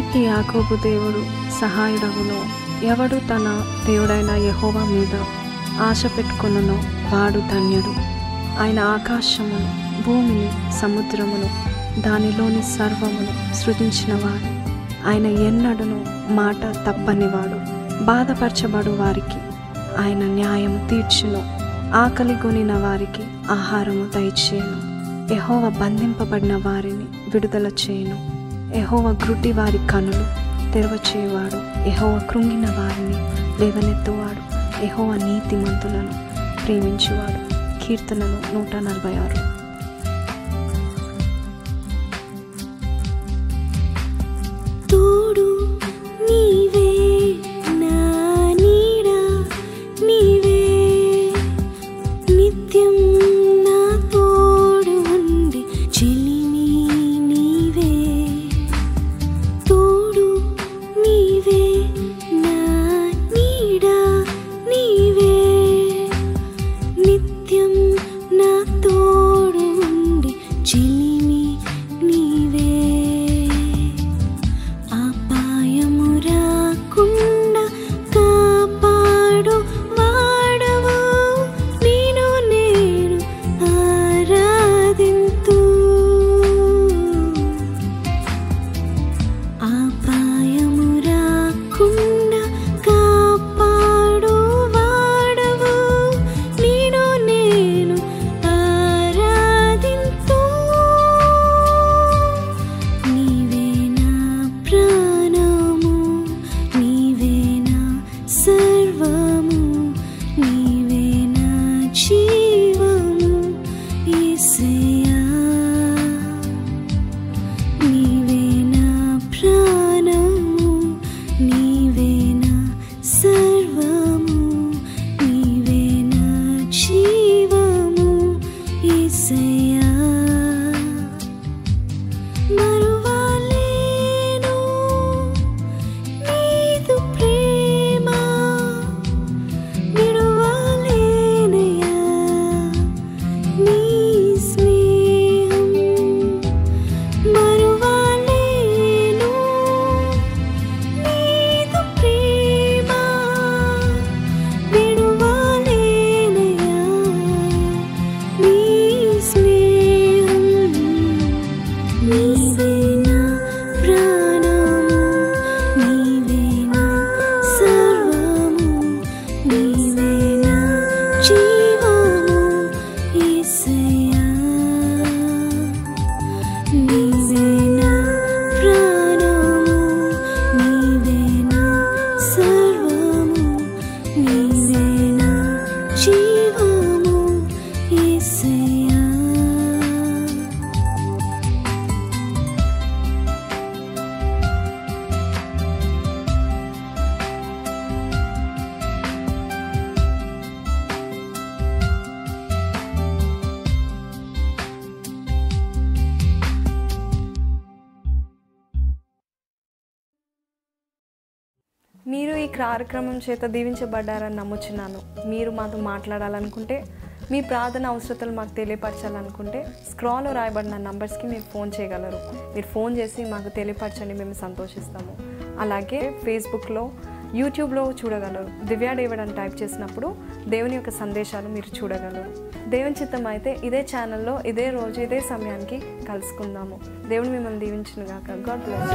ఎవనికి 0.00 0.20
యాకోబు 0.20 0.82
దేవుడు 0.82 1.50
సహాయుడవును 1.60 2.44
ఎవడు 2.84 3.14
తన 3.14 3.64
దేవుడైన 3.86 4.30
యహోవా 4.30 4.84
మీద 4.84 5.22
ఆశ 5.82 6.02
పెట్టుకొనునో 6.18 6.74
వాడు 7.16 7.38
ధన్యుడు. 7.38 7.94
ఆయన 8.60 8.80
ఆకాశమును 8.80 10.02
భూమిని 10.06 10.50
సముద్రమును 10.80 11.48
దానిలోని 12.00 12.62
సర్వమును 12.62 13.54
సృజించినవాడు. 13.54 14.70
ఆయన 15.08 15.26
ఎన్నడును 15.26 16.04
మాట 16.32 16.76
తప్పనివాడు 16.86 17.58
బాధపరచబడు 18.04 18.90
వారికి. 18.90 19.38
ఆయన 20.02 20.18
న్యాయం 20.18 20.86
తీర్చును 20.90 21.42
ఆకలి 21.94 22.34
కొనిన 22.34 22.72
వారికి 22.72 23.22
ఆహారము 23.50 24.08
దయచేయను. 24.14 24.90
ఎహోవ 25.34 25.70
బంధింపబడిన 25.80 26.56
వారిని 26.56 27.04
విడుదల 27.34 27.66
చేయను. 27.66 28.39
ఎహోవ 28.74 29.12
గ్రుడ్డి 29.12 29.52
వారి 29.52 29.78
కనులు 29.90 30.50
తెరవచేవాడు. 30.72 31.88
ఎహోవ 31.88 32.20
కృంగిన 32.30 32.66
వారిని 32.66 33.12
లేవనెత్తువాడు. 33.60 34.60
ఎహోవ 34.84 35.14
నీతిమంతులను 35.14 36.10
ప్రేమించేవాడు. 36.66 37.60
కీర్తనలు 37.86 38.54
నూట 38.54 38.76
నలభై 38.76 39.14
ఆరు. 39.14 39.49
కార్యక్రమం 212.92 213.20
చేత 213.30 213.44
దీవించబడ్డారని 213.46 214.36
నమ్ముచున్నాను. 214.36 215.00
మీరు 215.28 215.50
మాతో 215.50 215.78
మాట్లాడాలనుకుంటే 215.78 216.76
మీ 217.30 217.40
ప్రార్థన 217.40 217.86
అవసరతలు 217.86 218.32
మాకు 218.32 218.52
తెలియపరచాలనుకుంటే 218.54 219.66
స్క్రాల్లో 219.90 220.32
రాయబడిన 220.32 220.76
నంబర్స్కి 220.76 221.26
మీరు 221.26 221.42
ఫోన్ 221.52 221.70
చేయగలరు. 221.80 222.18
మీరు 222.54 222.66
ఫోన్ 222.66 222.96
చేసి 222.96 223.24
మాకు 223.24 223.48
తెలియపరచండి 223.48 224.14
మేము 224.14 224.32
సంతోషిస్తాము. 224.32 225.12
అలాగే 225.60 226.00
ఫేస్బుక్లో 226.24 226.90
యూట్యూబ్లో 227.34 227.84
చూడగలరు. 228.00 228.66
దివ్యా 228.66 228.92
డేవిడ్ 228.92 229.20
అని 229.20 229.32
టైప్ 229.32 229.62
చేసినప్పుడు 229.62 230.14
దేవుని 230.48 230.74
యొక్క 230.74 230.90
సందేశాలు 230.90 231.48
మీరు 231.48 231.82
చూడగలరు. 231.82 232.32
దేవుని 232.70 232.94
చిత్తం 233.02 233.26
అయితే 233.26 233.56
ఇదే 233.64 233.86
ఛానల్లో 233.94 234.40
ఇదే 234.46 234.70
రోజు 234.70 235.00
ఇదే 235.00 235.20
సమయానికి 235.20 235.78
కలుసుకుందాము. 236.08 236.80
దేవుని 237.08 237.30
మిమ్మల్ని 237.30 237.60
దీవించిన 237.60 238.02
గాక 238.10 238.30
గాడ్ 238.48 238.60
బ్లెస్ 238.60 238.90